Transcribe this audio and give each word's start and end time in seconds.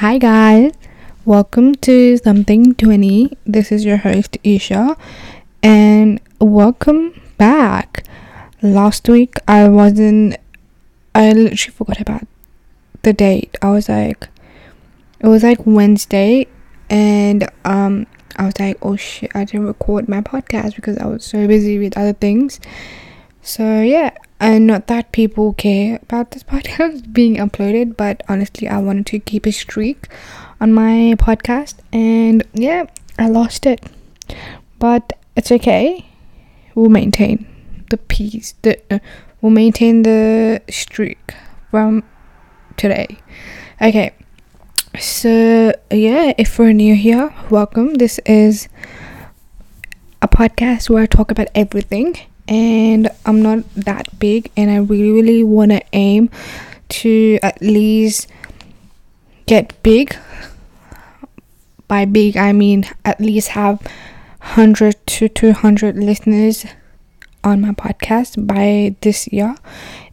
Hi, 0.00 0.16
guys. 0.16 0.72
Welcome 1.26 1.74
to 1.74 2.16
Something 2.16 2.74
20. 2.74 3.36
This 3.44 3.70
is 3.70 3.84
your 3.84 3.98
host, 3.98 4.38
Isha, 4.42 4.96
and 5.62 6.18
welcome 6.40 7.20
back. 7.36 8.04
Last 8.62 9.06
week, 9.10 9.34
I 9.46 9.68
wasn't, 9.68 10.38
I 11.14 11.34
literally 11.34 11.72
forgot 11.72 12.00
about 12.00 12.26
the 13.02 13.12
date. 13.12 13.58
I 13.60 13.72
was 13.72 13.90
like, 13.90 14.26
it 15.20 15.26
was 15.26 15.42
like 15.42 15.66
Wednesday, 15.66 16.46
and 16.88 17.46
um, 17.66 18.06
I 18.36 18.46
was 18.46 18.58
like, 18.58 18.78
oh 18.80 18.96
shit, 18.96 19.30
I 19.34 19.44
didn't 19.44 19.66
record 19.66 20.08
my 20.08 20.22
podcast 20.22 20.76
because 20.76 20.96
I 20.96 21.04
was 21.08 21.26
so 21.26 21.46
busy 21.46 21.78
with 21.78 21.98
other 21.98 22.14
things. 22.14 22.58
So, 23.42 23.80
yeah, 23.80 24.16
and 24.38 24.66
not 24.66 24.86
that 24.88 25.12
people 25.12 25.52
care 25.54 25.98
about 26.02 26.32
this 26.32 26.42
podcast 26.54 27.12
being 27.12 27.36
uploaded, 27.36 27.96
but 27.96 28.22
honestly, 28.28 28.68
I 28.68 28.78
wanted 28.78 29.06
to 29.06 29.18
keep 29.18 29.46
a 29.46 29.52
streak 29.52 30.08
on 30.60 30.72
my 30.72 31.14
podcast, 31.18 31.76
and 31.92 32.44
yeah, 32.52 32.86
I 33.18 33.28
lost 33.28 33.66
it, 33.66 33.84
but 34.78 35.14
it's 35.36 35.50
okay. 35.52 36.06
We'll 36.74 36.90
maintain 36.90 37.46
the 37.90 37.96
peace. 37.96 38.54
The 38.62 38.80
uh, 38.90 38.98
we'll 39.40 39.50
maintain 39.50 40.02
the 40.02 40.62
streak 40.68 41.34
from 41.70 42.04
today. 42.76 43.18
Okay. 43.80 44.12
So, 44.98 45.72
yeah, 45.90 46.32
if 46.36 46.58
we're 46.58 46.72
new 46.72 46.94
here, 46.94 47.32
welcome. 47.48 47.94
This 47.94 48.18
is 48.26 48.68
a 50.20 50.28
podcast 50.28 50.90
where 50.90 51.04
I 51.04 51.06
talk 51.06 51.30
about 51.30 51.46
everything 51.54 52.16
and 52.50 53.08
I'm 53.24 53.40
not 53.40 53.64
that 53.74 54.18
big 54.18 54.50
and 54.56 54.70
I 54.70 54.78
really 54.78 55.12
really 55.12 55.44
want 55.44 55.70
to 55.70 55.80
aim 55.92 56.28
to 56.88 57.38
at 57.42 57.62
least 57.62 58.26
get 59.46 59.80
big. 59.82 60.16
By 61.86 62.04
big 62.04 62.36
I 62.36 62.52
mean 62.52 62.86
at 63.04 63.20
least 63.20 63.48
have 63.48 63.80
100 64.40 65.06
to 65.06 65.28
200 65.28 65.96
listeners 65.96 66.66
on 67.42 67.60
my 67.60 67.70
podcast 67.70 68.46
by 68.46 68.96
this 69.00 69.28
year. 69.28 69.54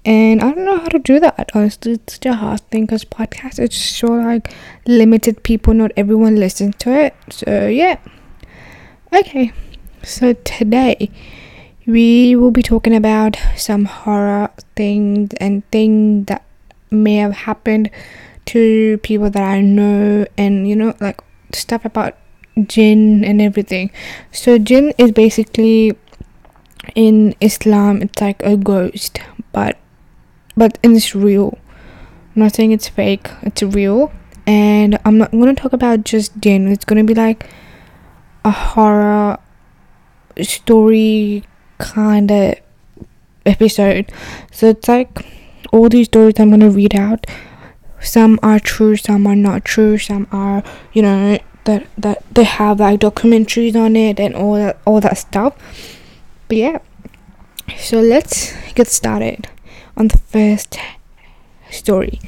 And 0.06 0.42
I 0.42 0.54
don't 0.54 0.64
know 0.64 0.78
how 0.78 0.88
to 0.88 1.00
do 1.00 1.20
that 1.20 1.52
honestly. 1.54 1.94
It's 1.94 2.14
still 2.14 2.34
a 2.34 2.38
hard 2.38 2.62
thing 2.70 2.86
because 2.86 3.04
podcast 3.04 3.60
it's 3.60 3.78
so 3.78 4.08
like 4.08 4.54
limited 4.86 5.42
people. 5.44 5.74
Not 5.74 5.92
everyone 5.98 6.36
listens 6.36 6.76
to 6.78 6.92
it. 6.92 7.16
So 7.32 7.68
yeah. 7.68 7.98
Okay. 9.12 9.52
So 10.04 10.34
today 10.34 11.12
we 11.88 12.36
will 12.36 12.52
be 12.52 12.62
talking 12.62 12.94
about 12.94 13.38
some 13.56 13.86
horror 13.86 14.50
things 14.76 15.32
and 15.40 15.64
things 15.72 16.26
that 16.28 16.44
may 16.92 17.16
have 17.16 17.32
happened 17.32 17.90
to 18.46 18.98
people 19.00 19.30
that 19.30 19.42
I 19.42 19.62
know 19.62 20.26
and 20.38 20.68
you 20.68 20.76
know 20.76 20.94
like 21.00 21.22
stuff 21.54 21.86
about 21.86 22.18
jinn 22.66 23.24
and 23.24 23.42
everything. 23.42 23.90
So 24.32 24.58
jinn 24.58 24.94
is 24.98 25.12
basically 25.14 25.98
in 26.94 27.36
Islam 27.42 28.02
it's 28.02 28.22
like 28.22 28.42
a 28.44 28.56
ghost 28.58 29.20
but 29.54 29.78
but 30.58 30.78
it's 30.84 31.16
real. 31.16 31.58
I'm 32.36 32.44
not 32.44 32.54
saying 32.54 32.72
it's 32.74 32.90
fake, 32.90 33.30
it's 33.44 33.64
real. 33.64 34.12
And 34.46 35.00
I'm 35.06 35.18
not 35.18 35.32
gonna 35.32 35.56
talk 35.56 35.72
about 35.72 36.04
just 36.04 36.38
jinn, 36.40 36.68
it's 36.68 36.86
gonna 36.86 37.06
be 37.06 37.16
like 37.16 37.50
a 38.44 38.52
horror 38.52 39.40
story 40.42 41.44
kind 41.78 42.32
of 42.32 42.56
episode. 43.46 44.12
So 44.52 44.68
it's 44.70 44.88
like 44.88 45.26
all 45.72 45.90
these 45.90 46.08
stories 46.08 46.36
I'm 46.40 46.50
gonna 46.50 46.70
read 46.70 46.96
out. 46.96 47.26
Some 48.00 48.40
are 48.44 48.60
true, 48.60 48.96
some 48.96 49.26
are 49.26 49.36
not 49.36 49.66
true, 49.66 49.98
some 49.98 50.28
are 50.32 50.64
you 50.94 51.02
know 51.02 51.40
that 51.66 51.88
that 51.98 52.24
they 52.32 52.44
have 52.44 52.80
like 52.80 53.00
documentaries 53.00 53.76
on 53.76 53.96
it 53.96 54.20
and 54.20 54.36
all 54.36 54.54
that 54.56 54.80
all 54.86 55.02
that 55.02 55.18
stuff. 55.18 55.56
But 56.48 56.58
yeah, 56.58 56.80
so 57.78 58.00
let's 58.00 58.54
get 58.74 58.88
started 58.88 59.50
on 59.96 60.08
the 60.08 60.18
first 60.18 60.78
story. 61.70 62.20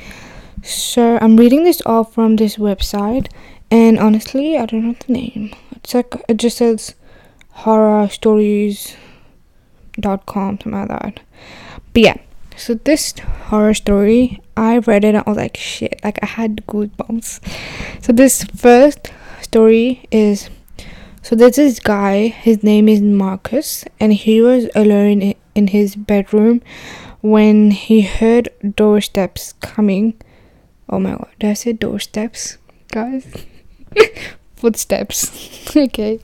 So 0.63 1.17
I'm 1.21 1.37
reading 1.37 1.63
this 1.63 1.81
off 1.85 2.13
from 2.13 2.35
this 2.35 2.57
website, 2.57 3.31
and 3.71 3.97
honestly, 3.97 4.57
I 4.57 4.65
don't 4.65 4.85
know 4.85 4.95
the 5.05 5.13
name. 5.13 5.53
It's 5.71 5.93
like 5.93 6.13
it 6.27 6.37
just 6.37 6.57
says 6.57 6.95
horror 7.63 8.09
stories 8.09 8.95
dot 9.99 10.25
com 10.25 10.59
something 10.59 10.71
like 10.71 10.87
that 10.87 11.19
but 11.93 12.01
yeah 12.01 12.17
so 12.55 12.73
this 12.73 13.13
horror 13.47 13.73
story 13.73 14.41
i 14.57 14.77
read 14.79 15.05
it 15.05 15.09
and 15.09 15.17
i 15.17 15.23
was 15.25 15.37
like 15.37 15.55
shit 15.55 15.99
like 16.03 16.19
i 16.21 16.25
had 16.25 16.57
goosebumps. 16.67 17.39
So 18.03 18.11
this 18.11 18.43
first 18.43 19.11
story 19.41 20.05
is 20.11 20.49
so 21.21 21.35
there's 21.35 21.55
this 21.55 21.79
guy 21.79 22.27
his 22.27 22.63
name 22.63 22.89
is 22.89 23.01
marcus 23.01 23.85
and 23.99 24.13
he 24.13 24.41
was 24.41 24.69
alone 24.75 25.33
in 25.55 25.67
his 25.67 25.95
bedroom 25.95 26.61
when 27.21 27.71
he 27.71 28.01
heard 28.01 28.49
doorsteps 28.75 29.53
coming. 29.61 30.19
Oh 30.89 30.99
my 30.99 31.11
god 31.11 31.29
did 31.39 31.49
i 31.51 31.53
say 31.53 31.73
doorsteps 31.73 32.57
guys 32.91 33.45
footsteps 34.59 35.75
okay 35.75 36.19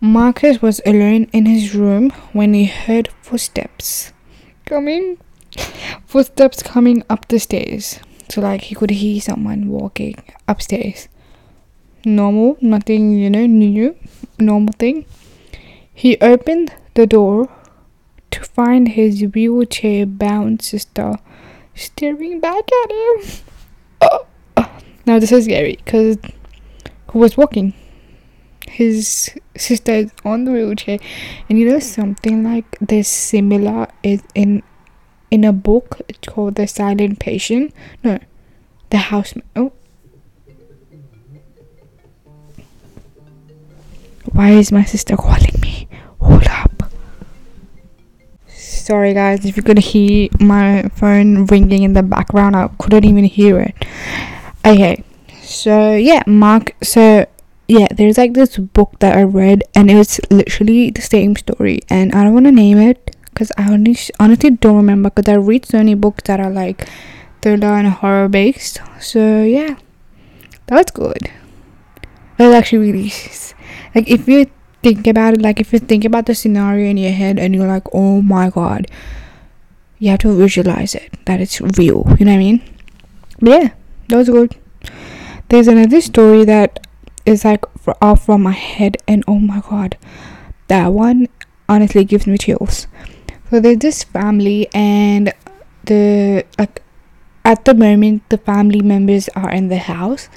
Marcus 0.00 0.62
was 0.62 0.80
alone 0.86 1.24
in 1.32 1.46
his 1.46 1.74
room 1.74 2.10
when 2.32 2.54
he 2.54 2.66
heard 2.66 3.08
footsteps 3.22 4.12
coming 4.64 5.18
footsteps 6.06 6.62
coming 6.62 7.02
up 7.08 7.26
the 7.28 7.38
stairs. 7.38 7.98
So 8.28 8.40
like 8.40 8.62
he 8.62 8.74
could 8.74 8.90
hear 8.90 9.20
someone 9.20 9.68
walking 9.68 10.16
upstairs. 10.46 11.08
Normal, 12.04 12.56
nothing, 12.60 13.12
you 13.12 13.30
know, 13.30 13.46
new, 13.46 13.96
normal 14.38 14.72
thing. 14.78 15.04
He 15.92 16.16
opened 16.20 16.74
the 16.94 17.06
door 17.06 17.50
to 18.30 18.40
find 18.44 18.88
his 18.88 19.22
wheelchair 19.22 20.06
bound 20.06 20.62
sister 20.62 21.14
staring 21.74 22.40
back 22.40 22.68
at 22.84 22.90
him. 22.90 23.42
Oh. 24.00 24.26
Now 25.06 25.18
this 25.18 25.32
is 25.32 25.46
scary 25.46 25.78
because 25.82 26.18
who 27.10 27.18
was 27.18 27.36
walking? 27.36 27.74
his 28.68 29.30
sister 29.56 29.92
is 29.92 30.12
on 30.24 30.44
the 30.44 30.52
wheelchair 30.52 30.98
and 31.48 31.58
you 31.58 31.68
know 31.68 31.78
something 31.78 32.44
like 32.44 32.78
this 32.80 33.08
similar 33.08 33.88
is 34.02 34.22
in 34.34 34.62
in 35.30 35.44
a 35.44 35.52
book 35.52 36.00
it's 36.08 36.28
called 36.28 36.54
the 36.54 36.66
silent 36.66 37.18
patient. 37.18 37.74
No 38.04 38.18
the 38.90 38.98
house 38.98 39.34
oh. 39.56 39.72
Why 44.32 44.50
is 44.50 44.70
my 44.70 44.84
sister 44.84 45.16
calling 45.16 45.58
me? 45.62 45.88
Hold 46.20 46.46
up. 46.46 46.92
Sorry 48.48 49.14
guys 49.14 49.44
if 49.44 49.56
you 49.56 49.62
could 49.62 49.78
hear 49.78 50.28
my 50.40 50.82
phone 50.94 51.46
ringing 51.46 51.82
in 51.82 51.92
the 51.94 52.02
background 52.02 52.54
i 52.54 52.68
couldn't 52.78 53.04
even 53.04 53.24
hear 53.24 53.58
it. 53.60 53.74
Okay 54.64 55.04
so 55.48 55.94
yeah 55.94 56.22
mark 56.26 56.74
so 56.82 57.26
yeah, 57.68 57.86
there's 57.94 58.16
like 58.16 58.32
this 58.32 58.56
book 58.56 58.98
that 59.00 59.14
I 59.14 59.22
read, 59.22 59.62
and 59.74 59.90
it 59.90 59.94
was 59.94 60.18
literally 60.30 60.90
the 60.90 61.02
same 61.02 61.36
story. 61.36 61.80
And 61.90 62.14
I 62.14 62.24
don't 62.24 62.32
want 62.32 62.46
to 62.46 62.52
name 62.52 62.78
it 62.78 63.14
because 63.26 63.52
I 63.58 63.68
honestly 63.68 64.50
don't 64.50 64.76
remember 64.76 65.10
because 65.10 65.30
I 65.30 65.36
read 65.36 65.66
so 65.66 65.76
many 65.76 65.94
books 65.94 66.24
that 66.24 66.40
are 66.40 66.50
like 66.50 66.88
thriller 67.42 67.76
and 67.76 67.86
horror 67.88 68.28
based. 68.28 68.80
So 69.00 69.42
yeah, 69.42 69.76
that 70.66 70.76
was 70.76 70.90
good. 70.92 71.30
That 72.38 72.46
was 72.46 72.54
actually 72.54 72.90
really 72.90 73.12
like 73.94 74.08
if 74.08 74.26
you 74.26 74.50
think 74.82 75.06
about 75.06 75.34
it, 75.34 75.42
like 75.42 75.60
if 75.60 75.72
you 75.74 75.78
think 75.78 76.06
about 76.06 76.24
the 76.24 76.34
scenario 76.34 76.88
in 76.88 76.96
your 76.96 77.12
head 77.12 77.38
and 77.38 77.54
you're 77.54 77.68
like, 77.68 77.84
oh 77.92 78.22
my 78.22 78.48
god, 78.48 78.86
you 79.98 80.08
have 80.08 80.20
to 80.20 80.34
visualize 80.34 80.94
it 80.94 81.18
that 81.26 81.38
it's 81.42 81.60
real. 81.60 82.08
You 82.18 82.24
know 82.24 82.32
what 82.32 82.36
I 82.36 82.38
mean? 82.38 82.62
But 83.40 83.50
yeah, 83.50 83.68
that 84.08 84.16
was 84.16 84.30
good. 84.30 84.56
There's 85.48 85.68
another 85.68 86.00
story 86.00 86.44
that 86.44 86.86
is 87.24 87.44
like 87.44 87.64
off 88.02 88.26
from 88.26 88.42
my 88.42 88.52
head 88.52 88.96
and 89.06 89.24
oh 89.26 89.38
my 89.38 89.60
god 89.68 89.96
that 90.68 90.88
one 90.88 91.26
honestly 91.68 92.04
gives 92.04 92.26
me 92.26 92.38
chills. 92.38 92.86
So 93.50 93.60
there's 93.60 93.78
this 93.78 94.04
family 94.04 94.68
and 94.72 95.32
the 95.84 96.44
like 96.58 96.82
at 97.44 97.64
the 97.64 97.74
moment 97.74 98.28
the 98.28 98.38
family 98.38 98.82
members 98.82 99.28
are 99.34 99.50
in 99.50 99.68
the 99.68 99.78
house 99.78 100.28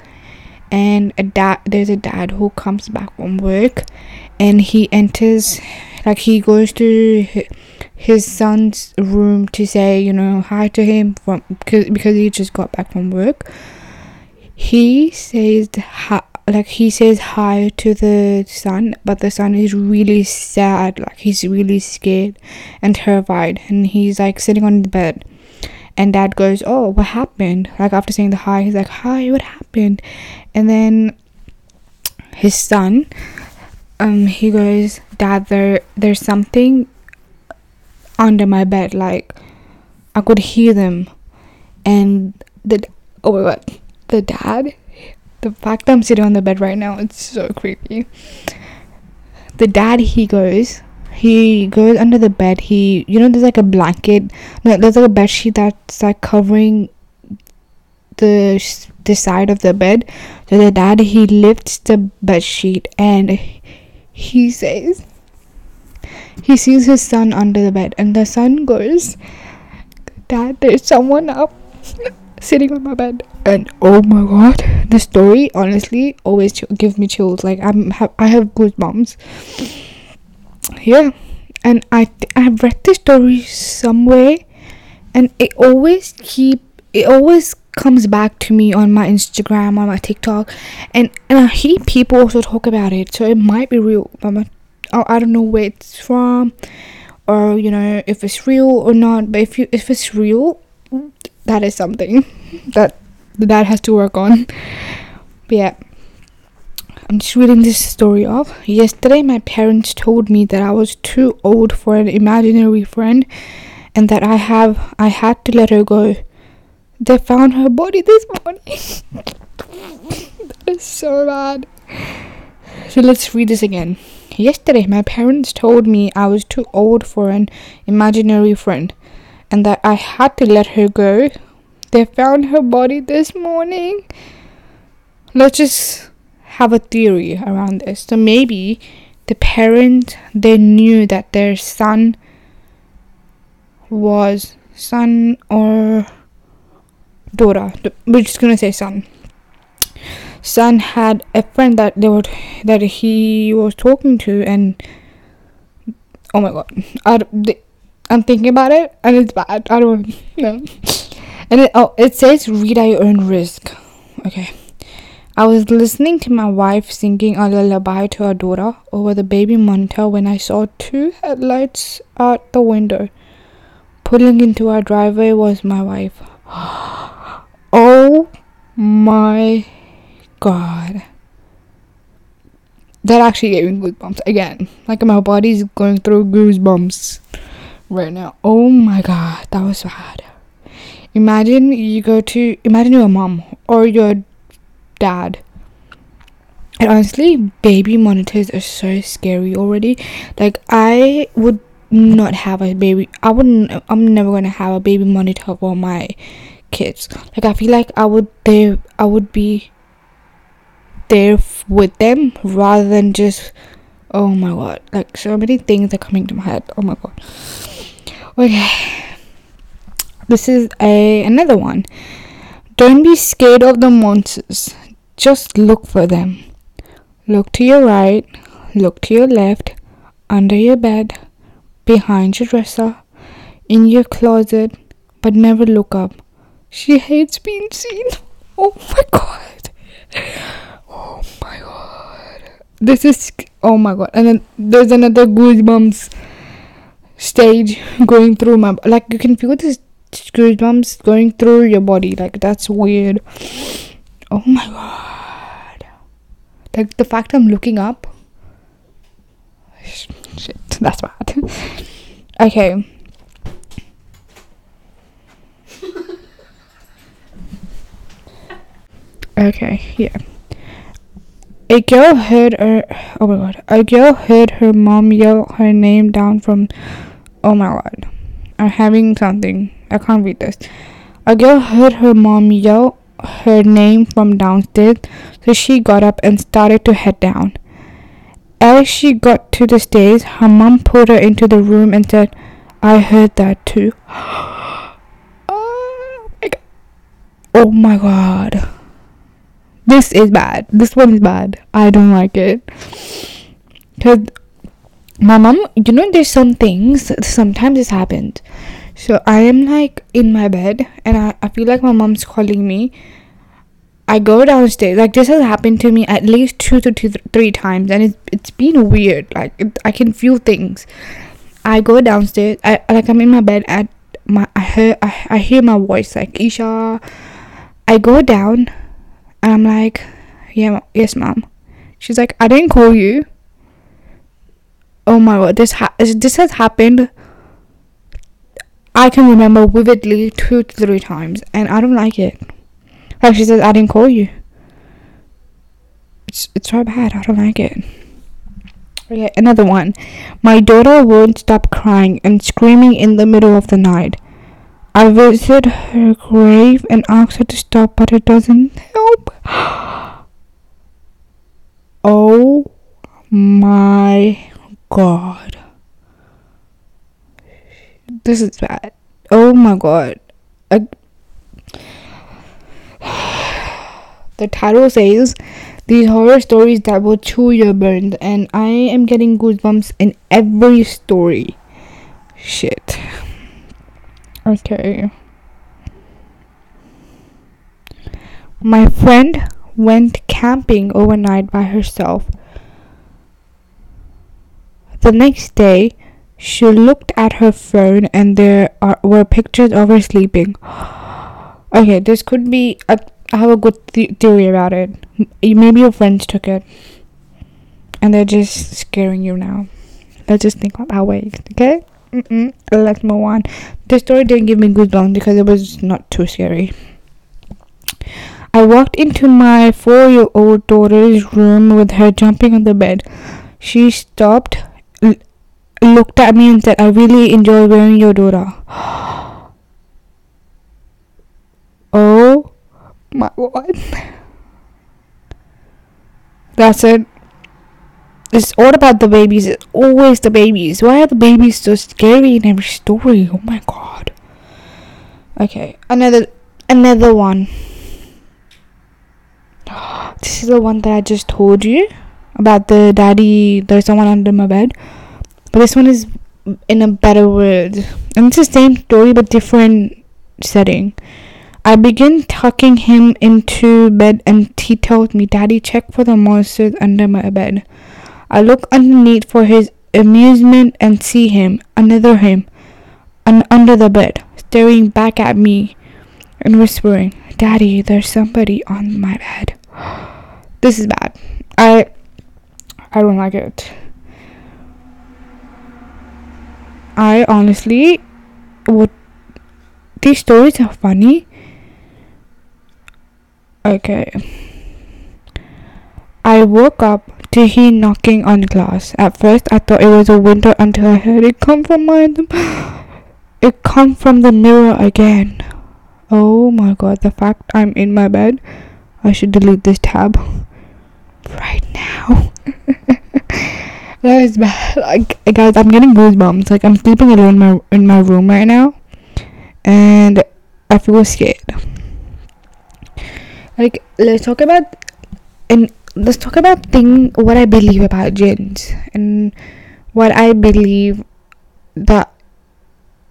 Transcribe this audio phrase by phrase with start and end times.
[0.70, 3.84] and a dad there's a dad who comes back from work
[4.40, 5.60] and he enters
[6.06, 7.26] like he goes to
[7.94, 12.54] his son's room to say you know hi to him from because, because he just
[12.54, 13.50] got back from work
[14.54, 20.22] he says hi, like he says hi to the son but the son is really
[20.22, 22.38] sad like he's really scared
[22.80, 25.24] and terrified and he's like sitting on the bed.
[25.96, 27.70] And dad goes oh what happened?
[27.78, 30.02] Like after saying the hi he's like hi what happened?
[30.54, 31.16] And then
[32.34, 33.06] his son
[34.00, 36.88] um he goes dad there there's something
[38.18, 39.34] under my bed like
[40.14, 41.08] i could hear them.
[41.84, 42.82] And the
[43.24, 43.80] oh my god
[44.12, 44.74] the dad
[45.40, 48.06] the fact that i'm sitting on the bed right now it's so creepy.
[49.56, 50.82] The dad he goes
[51.12, 54.32] he goes under the bed he you know there's like a blanket
[54.64, 56.88] no there's like a bed sheet that's like covering
[58.16, 58.62] the
[59.04, 60.08] the side of the bed.
[60.48, 63.38] So the dad he lifts the bed sheet and
[64.12, 65.04] he says
[66.42, 69.16] he sees his son under the bed and the son goes
[70.28, 71.54] dad there's someone up
[72.42, 73.22] sitting on my bed.
[73.44, 77.44] And oh my god the story honestly always ch- gives me chills.
[77.44, 79.16] Like i'm ha- i have goosebumps.
[80.82, 81.10] Yeah.
[81.64, 84.36] And i th- i've read this story somewhere
[85.14, 86.60] and it always keep
[86.92, 90.52] it always comes back to me on my instagram on my tiktok.
[90.92, 94.10] And and i hear people also talk about it so it might be real.
[94.20, 94.48] But
[94.92, 96.52] I, don't know where it's from
[97.26, 99.32] or you know if it's real or not.
[99.32, 100.60] But if you if it's real
[101.52, 102.24] that is something
[102.78, 102.96] that
[103.38, 104.44] the dad has to work on
[105.48, 105.74] but yeah
[107.08, 108.66] I'm just reading this story off.
[108.66, 113.26] Yesterday, my parents told me that I was too old for an imaginary friend
[113.94, 116.14] and that I have I had to let her go.
[117.00, 118.62] They found her body this morning.
[120.48, 121.66] that is so bad.
[122.88, 123.98] So let's read this again.
[124.38, 127.50] Yesterday, my parents told me I was too old for an
[127.86, 128.94] imaginary friend
[129.52, 131.28] and that I had to let her go.
[131.90, 134.06] They found her body this morning.
[135.34, 136.10] Let's just
[136.56, 138.00] have a theory around this.
[138.00, 138.80] So maybe
[139.26, 142.16] the parent they knew that their son
[143.90, 146.06] was son or
[147.34, 147.72] daughter.
[148.06, 149.06] We're just gonna say son.
[150.40, 152.22] Son had a friend that they were
[152.64, 154.82] that he was talking to, and
[156.34, 157.20] oh my god, I,
[158.12, 159.66] I'm thinking about it, and it's bad.
[159.70, 160.06] I don't
[160.36, 160.62] know.
[161.48, 163.74] And it, oh, it says read at your own risk.
[164.26, 164.50] Okay.
[165.34, 169.56] I was listening to my wife singing a lullaby to her daughter over the baby
[169.56, 173.08] monitor when I saw two headlights out the window.
[174.04, 176.20] Pulling into our driveway was my wife.
[177.72, 178.28] oh
[178.76, 179.64] my
[180.38, 181.02] god.
[183.04, 184.68] That actually gave me goosebumps again.
[184.86, 187.20] Like my body's going through goosebumps
[187.92, 188.34] right now.
[188.42, 190.24] Oh my god, that was bad.
[191.14, 194.24] Imagine you go to imagine your mom or your
[194.98, 195.38] dad.
[196.80, 199.98] And honestly, baby monitors are so scary already.
[200.40, 201.60] Like I would
[201.90, 203.08] not have a baby.
[203.22, 203.70] I wouldn't.
[203.88, 206.08] I'm never gonna have a baby monitor for my
[206.70, 207.08] kids.
[207.36, 208.78] Like I feel like I would there.
[208.98, 209.70] I would be
[211.08, 213.52] there with them rather than just.
[214.14, 214.80] Oh my god!
[214.92, 216.64] Like so many things are coming to my head.
[216.76, 217.12] Oh my god.
[218.38, 218.66] Okay.
[220.26, 221.84] This is a another one.
[222.76, 224.74] Don't be scared of the monsters.
[225.18, 226.38] Just look for them.
[227.28, 228.24] Look to your right,
[228.74, 229.74] look to your left,
[230.30, 231.18] under your bed,
[231.84, 232.96] behind your dresser,
[233.68, 234.78] in your closet,
[235.20, 236.14] but never look up.
[236.70, 238.06] She hates being seen.
[238.56, 239.70] Oh my god.
[240.88, 242.50] Oh my god.
[242.80, 243.30] This is
[243.62, 244.10] oh my god.
[244.14, 246.08] And then there's another goosebumps
[247.22, 249.78] stage going through my like you can feel this
[250.10, 252.14] goosebumps going through your body.
[252.16, 253.20] Like that's weird.
[254.30, 255.86] Oh my god.
[256.76, 258.06] Like the fact I'm looking up.
[259.84, 261.34] Shit, that's bad.
[262.40, 262.84] okay.
[269.38, 270.16] okay, yeah.
[271.68, 272.84] A girl heard her.
[273.20, 273.62] Oh my god.
[273.68, 276.68] A girl heard her mom yell her name down from.
[277.44, 278.08] Oh my god.
[278.58, 279.72] I'm having something.
[279.90, 280.56] I can't read this.
[281.26, 284.96] A girl heard her mom yell her name from downstairs,
[285.44, 287.54] so she got up and started to head down.
[288.60, 292.34] As she got to the stairs, her mom pulled her into the room and said,
[292.82, 293.92] I heard that too.
[294.08, 294.96] oh
[296.40, 296.60] my god.
[297.54, 298.68] Oh my god.
[299.86, 300.66] This is bad.
[300.70, 301.60] This one is bad.
[301.74, 302.64] I don't like it.
[303.96, 304.26] Because
[305.20, 308.40] my mom, you know, there's some things, sometimes this happens.
[308.94, 312.66] So I am like in my bed and I, I feel like my mom's calling
[312.66, 312.92] me.
[314.08, 314.98] I go downstairs.
[314.98, 318.16] Like this has happened to me at least two to two, three times, and it's
[318.30, 319.32] it's been weird.
[319.34, 320.86] Like it, I can feel things.
[321.64, 322.58] I go downstairs.
[322.64, 323.88] I like I'm in my bed at
[324.26, 327.00] my I hear I, I hear my voice like Isha.
[327.88, 328.68] I go down
[329.42, 330.04] and I'm like,
[330.52, 331.46] yeah, yes, mom.
[331.98, 333.24] She's like, I didn't call you.
[335.06, 337.10] Oh my god, this ha- this has happened.
[338.94, 342.40] I can remember vividly two to three times, and I don't like it.
[343.22, 344.28] Like she says, I didn't call you.
[346.28, 347.14] It's it's so bad.
[347.14, 347.84] I don't like it.
[349.10, 349.92] Okay, another one.
[350.42, 354.20] My daughter won't stop crying and screaming in the middle of the night.
[354.94, 359.34] I visit her grave and ask her to stop, but it doesn't help.
[362.04, 362.70] oh
[363.30, 364.51] my
[364.92, 365.58] god.
[368.24, 368.92] This is bad.
[369.30, 370.20] Oh my god.
[370.70, 370.86] I-
[374.36, 375.34] the title says
[375.86, 380.84] these horror stories that will chew your bones, and I am getting goosebumps in every
[380.84, 381.56] story.
[382.36, 382.98] Shit.
[384.46, 385.10] Okay.
[388.60, 392.28] My friend went camping overnight by herself.
[395.02, 395.92] The next day,
[396.36, 400.56] she looked at her phone and there are, were pictures of her sleeping.
[401.74, 402.78] Okay, this could be.
[402.86, 402.98] A,
[403.32, 404.90] I have a good th- theory about it.
[405.42, 406.62] Maybe your friends took it
[408.02, 409.68] and they're just scaring you now.
[410.28, 411.82] Let's just think about that way, okay?
[412.12, 412.52] Mm-mm.
[412.70, 413.42] Let's move on.
[413.86, 416.72] The story didn't give me goosebumps because it was not too scary.
[418.52, 423.02] I walked into my four year old daughter's room with her jumping on the bed.
[423.58, 424.58] She stopped,
[425.82, 428.46] looked at me, and said, I really enjoy wearing your daughter.
[431.92, 432.52] oh
[433.12, 433.70] my god.
[436.56, 437.06] That's it.
[438.32, 439.46] It's all about the babies.
[439.46, 440.82] It's always the babies.
[440.82, 443.28] Why are the babies so scary in every story?
[443.32, 444.12] Oh my god.
[445.40, 446.26] Okay, another
[446.68, 447.48] another one.
[450.22, 451.88] This is the one that I just told you
[452.42, 453.60] about the daddy.
[453.60, 454.74] There's someone under my bed,
[455.50, 456.06] but this one is
[456.66, 457.78] in a better word,
[458.16, 459.96] and it's the same story but different
[460.42, 460.92] setting.
[461.64, 466.74] I begin tucking him into bed, and he tells me, "Daddy, check for the monsters
[466.80, 467.62] under my bed."
[468.30, 472.46] I look underneath for his amusement and see him, another him,
[473.26, 475.76] un- under the bed, staring back at me
[476.40, 479.54] and whispering, Daddy, there's somebody on my bed.
[480.60, 481.18] This is bad.
[481.58, 481.86] I
[482.94, 483.72] I don't like it.
[486.96, 488.00] I honestly
[488.66, 488.90] would
[490.02, 491.26] these stories are funny.
[493.64, 494.10] Okay.
[496.24, 498.94] I woke up to hear knocking on glass.
[498.98, 502.04] At first, I thought it was a window until I heard it come from my
[503.40, 505.40] it come from the mirror again.
[506.10, 507.00] Oh my god!
[507.00, 508.40] The fact I'm in my bed,
[509.02, 510.18] I should delete this tab
[511.30, 512.32] right now.
[514.02, 514.76] that is bad.
[514.76, 516.50] Like, guys, I'm getting goosebumps.
[516.50, 518.74] Like, I'm sleeping alone in my in my room right now,
[519.64, 520.22] and
[520.70, 521.42] I feel scared.
[523.58, 524.64] Like, let's talk about
[525.50, 529.34] and let's talk about thing what I believe about jinns and
[529.92, 531.04] what I believe
[531.76, 532.12] that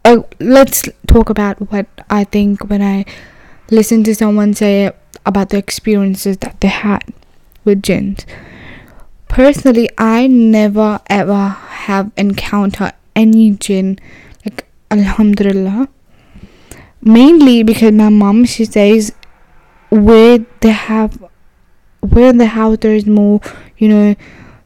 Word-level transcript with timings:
uh, 0.03 0.21
let's 0.39 0.83
talk 1.07 1.29
about 1.29 1.71
what 1.71 1.85
I 2.09 2.23
think 2.23 2.69
when 2.69 2.81
I 2.81 3.05
listen 3.69 4.03
to 4.05 4.15
someone 4.15 4.53
say 4.53 4.91
about 5.25 5.49
the 5.49 5.57
experiences 5.57 6.37
that 6.37 6.59
they 6.59 6.67
had 6.67 7.13
with 7.63 7.83
jinns. 7.83 8.25
Personally, 9.27 9.89
I 9.97 10.27
never 10.27 10.99
ever 11.09 11.47
have 11.47 12.11
encountered 12.17 12.93
any 13.15 13.51
jinn 13.51 13.99
like 14.45 14.65
alhamdulillah 14.89 15.87
mainly 17.01 17.63
because 17.63 17.91
my 17.93 18.09
mom 18.09 18.45
she 18.45 18.65
says 18.65 19.13
where 19.89 20.39
they 20.61 20.71
have 20.71 21.23
where 22.01 22.29
in 22.29 22.37
the 22.37 22.45
house 22.45 22.77
there 22.81 22.95
is 22.95 23.05
more 23.05 23.41
you 23.77 23.87
know 23.87 24.15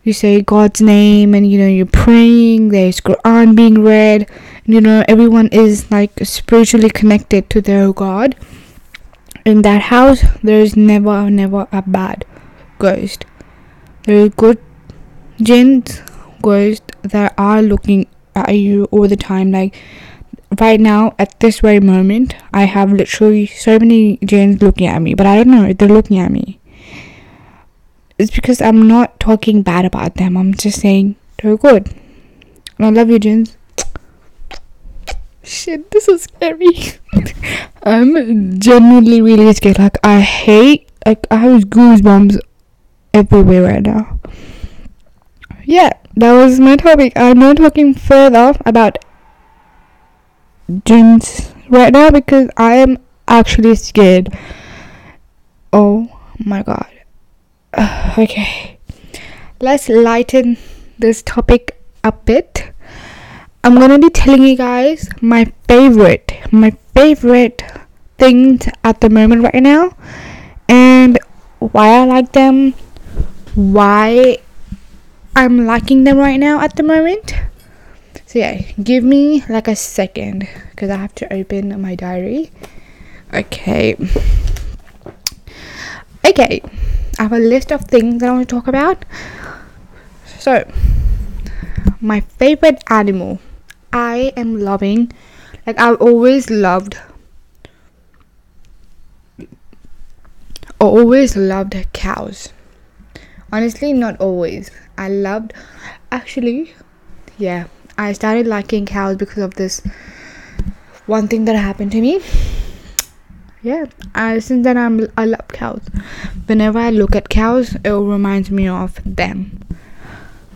you 0.04 0.14
say 0.14 0.42
god's 0.42 0.82
name 0.82 1.34
and 1.34 1.50
you 1.50 1.58
know 1.58 1.68
you're 1.68 1.86
praying 1.86 2.70
there's 2.70 3.00
quran 3.00 3.56
being 3.56 3.82
read 3.84 4.30
you 4.66 4.80
know 4.80 5.04
everyone 5.08 5.48
is 5.48 5.90
like 5.90 6.12
spiritually 6.24 6.90
connected 6.90 7.50
to 7.50 7.62
their 7.62 7.92
god 7.94 8.36
in 9.46 9.62
that 9.62 9.82
house 9.84 10.22
there's 10.44 10.76
never 10.76 11.30
never 11.30 11.68
a 11.72 11.82
bad 11.82 12.26
ghost 12.80 13.26
there 14.04 14.24
are 14.24 14.30
good 14.30 14.60
jinns 15.42 16.02
ghosts 16.42 16.86
that 17.04 17.34
are 17.38 17.62
looking 17.62 18.08
at 18.36 18.50
you 18.52 18.86
all 18.86 19.08
the 19.08 19.16
time 19.16 19.52
like 19.52 19.76
right 20.60 20.80
now 20.80 21.14
at 21.18 21.40
this 21.40 21.60
very 21.60 21.80
moment 21.80 22.36
i 22.54 22.64
have 22.64 22.92
literally 22.92 23.46
so 23.46 23.80
many 23.80 24.18
jinns 24.24 24.62
looking 24.62 24.88
at 24.88 25.02
me 25.02 25.14
but 25.14 25.26
i 25.26 25.36
don't 25.36 25.48
know 25.48 25.66
if 25.66 25.78
they're 25.78 25.88
looking 25.88 26.20
at 26.20 26.32
me. 26.32 26.60
It's 28.18 28.32
because 28.32 28.62
i'm 28.62 28.88
not 28.88 29.20
talking 29.20 29.62
bad 29.62 29.86
about 29.86 30.16
them 30.16 30.38
i'm 30.38 30.54
just 30.54 30.80
saying 30.80 31.16
they're 31.42 31.58
good. 31.58 31.94
And 32.78 32.86
i 32.86 32.90
love 32.90 33.10
you 33.10 33.20
jinns 33.20 33.58
shit 35.44 35.92
this 35.92 36.08
is 36.08 36.24
scary. 36.24 37.00
I'm 37.84 38.60
genuinely 38.60 39.22
really 39.22 39.54
scared 39.54 39.80
like 39.80 39.98
i 40.04 40.20
hate 40.22 40.90
like 41.06 41.28
i 41.30 41.36
have 41.36 41.66
goosebumps 41.66 42.40
everywhere 43.16 43.64
right 43.64 43.84
now 43.84 44.20
yeah 45.64 45.92
that 46.16 46.34
was 46.34 46.60
my 46.60 46.76
topic 46.76 47.14
i'm 47.16 47.40
not 47.40 47.58
talking 47.58 47.94
further 47.94 48.54
about 48.66 48.98
jinns 50.84 51.54
right 51.70 51.94
now 51.94 52.10
because 52.10 52.50
I 52.58 52.76
am 52.76 52.98
actually 53.28 53.76
scared. 53.76 54.30
Oh 55.72 56.10
my 56.40 56.64
god. 56.64 56.92
okay. 58.18 58.80
Let's 59.60 59.90
lighten 59.90 60.58
this 60.98 61.24
topic 61.24 61.80
a 62.04 62.12
bit. 62.12 62.72
I'm 63.64 63.76
gonna 63.76 64.00
be 64.00 64.10
telling 64.10 64.44
you 64.44 64.56
guys 64.56 65.10
my 65.22 65.52
favorite, 65.68 66.34
my 66.52 66.72
favorite 66.94 67.64
things 68.18 68.68
at 68.84 69.02
the 69.02 69.10
moment 69.10 69.44
right 69.44 69.64
now, 69.64 69.98
and 70.70 71.18
why 71.60 71.90
I 72.02 72.06
like 72.06 72.32
them, 72.32 72.74
why 73.56 74.38
I'm 75.36 75.66
liking 75.66 76.04
them 76.04 76.18
right 76.18 76.40
now 76.40 76.62
at 76.62 76.76
the 76.76 76.84
moment. 76.84 77.34
So 78.26 78.40
yeah, 78.40 78.62
give 78.82 79.04
me 79.04 79.44
like 79.50 79.68
a 79.68 79.76
second 79.76 80.48
because 80.72 80.90
I 80.90 80.98
have 80.98 81.16
to 81.16 81.34
open 81.34 81.82
my 81.82 81.96
diary. 81.96 82.52
Okay. 83.34 83.96
Okay. 86.26 86.62
I 87.18 87.24
have 87.24 87.34
a 87.34 87.40
list 87.40 87.72
of 87.72 87.82
things 87.86 88.20
that 88.20 88.30
I 88.30 88.34
want 88.34 88.50
to 88.50 88.56
talk 88.56 88.68
about. 88.68 89.06
So, 90.40 90.70
my 92.02 92.20
favorite 92.20 92.84
animal. 92.90 93.40
I 93.94 94.34
am 94.36 94.60
loving 94.60 95.14
like 95.66 95.80
I've 95.80 96.02
always 96.02 96.50
loved 96.50 96.98
always 100.80 101.38
loved 101.38 101.76
cows. 101.94 102.52
Honestly, 103.56 103.94
not 103.94 104.20
always. 104.20 104.70
I 104.98 105.08
loved 105.08 105.54
actually 106.12 106.74
yeah, 107.38 107.68
I 107.98 108.12
started 108.12 108.48
liking 108.48 108.86
cows 108.86 109.16
because 109.16 109.44
of 109.44 109.56
this 109.56 109.82
one 111.06 111.30
thing 111.30 111.46
that 111.46 111.56
happened 111.56 111.94
to 111.94 112.02
me. 112.02 112.22
Yeah, 113.64 113.86
since 114.40 114.66
then 114.66 114.78
I'm 114.78 115.08
I 115.18 115.26
love 115.26 115.48
cows. 115.48 115.84
Whenever 116.48 116.80
I 116.80 116.90
look 116.90 117.16
at 117.16 117.30
cows, 117.30 117.76
it 117.76 117.90
reminds 117.92 118.52
me 118.52 118.68
of 118.68 119.00
them. 119.06 119.62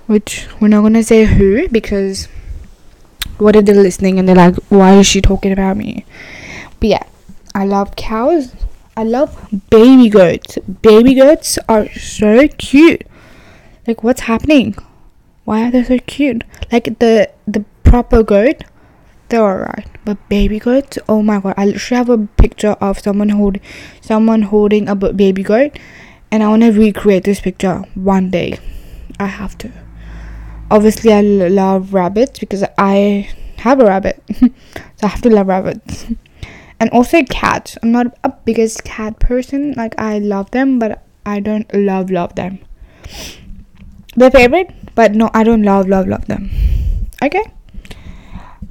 Which 0.07 0.47
we're 0.59 0.67
not 0.67 0.81
gonna 0.81 1.03
say 1.03 1.23
who 1.23 1.69
because 1.69 2.27
what 3.37 3.55
if 3.55 3.63
they're 3.63 3.75
listening 3.75 4.19
and 4.19 4.27
they're 4.27 4.35
like, 4.35 4.55
why 4.67 4.95
is 4.95 5.07
she 5.07 5.21
talking 5.21 5.53
about 5.53 5.77
me? 5.77 6.05
But 6.81 6.89
yeah, 6.89 7.03
I 7.55 7.65
love 7.65 7.95
cows. 7.95 8.53
I 8.95 9.03
love 9.03 9.47
baby 9.69 10.09
goats. 10.09 10.57
Baby 10.81 11.15
goats 11.15 11.57
are 11.69 11.89
so 11.91 12.47
cute. 12.47 13.03
Like, 13.87 14.03
what's 14.03 14.21
happening? 14.21 14.75
Why 15.45 15.67
are 15.67 15.71
they 15.71 15.83
so 15.83 15.97
cute? 15.99 16.43
Like 16.71 16.99
the 16.99 17.31
the 17.47 17.65
proper 17.83 18.23
goat, 18.23 18.63
they're 19.29 19.41
alright. 19.41 19.87
But 20.05 20.17
baby 20.29 20.59
goats, 20.59 20.99
oh 21.07 21.21
my 21.23 21.39
god! 21.39 21.55
I 21.57 21.65
literally 21.65 21.97
have 21.97 22.09
a 22.09 22.27
picture 22.37 22.75
of 22.81 22.99
someone 22.99 23.29
hold, 23.29 23.59
someone 24.01 24.43
holding 24.43 24.87
a 24.87 24.95
baby 24.95 25.43
goat, 25.43 25.79
and 26.31 26.43
I 26.43 26.49
want 26.49 26.63
to 26.63 26.71
recreate 26.71 27.23
this 27.23 27.41
picture 27.41 27.85
one 27.95 28.29
day. 28.29 28.59
I 29.19 29.25
have 29.25 29.57
to 29.59 29.71
obviously 30.71 31.11
I 31.11 31.21
love 31.21 31.93
rabbits 31.93 32.39
because 32.39 32.63
I 32.77 33.29
have 33.57 33.79
a 33.79 33.85
rabbit, 33.85 34.21
so 34.39 34.49
I 35.03 35.07
have 35.07 35.21
to 35.21 35.29
love 35.29 35.47
rabbits. 35.47 36.05
and 36.79 36.89
also 36.91 37.23
cats. 37.23 37.77
I'm 37.83 37.91
not 37.91 38.17
a 38.23 38.29
biggest 38.29 38.83
cat 38.83 39.19
person. 39.19 39.73
Like 39.73 39.95
I 39.97 40.19
love 40.19 40.51
them, 40.51 40.79
but 40.79 41.03
I 41.25 41.39
don't 41.39 41.71
love 41.73 42.09
love 42.09 42.35
them. 42.35 42.59
They're 44.15 44.31
favorite, 44.31 44.73
but 44.95 45.13
no, 45.13 45.29
I 45.33 45.43
don't 45.43 45.63
love 45.63 45.87
love 45.87 46.07
love 46.07 46.25
them. 46.27 46.49
Okay. 47.23 47.43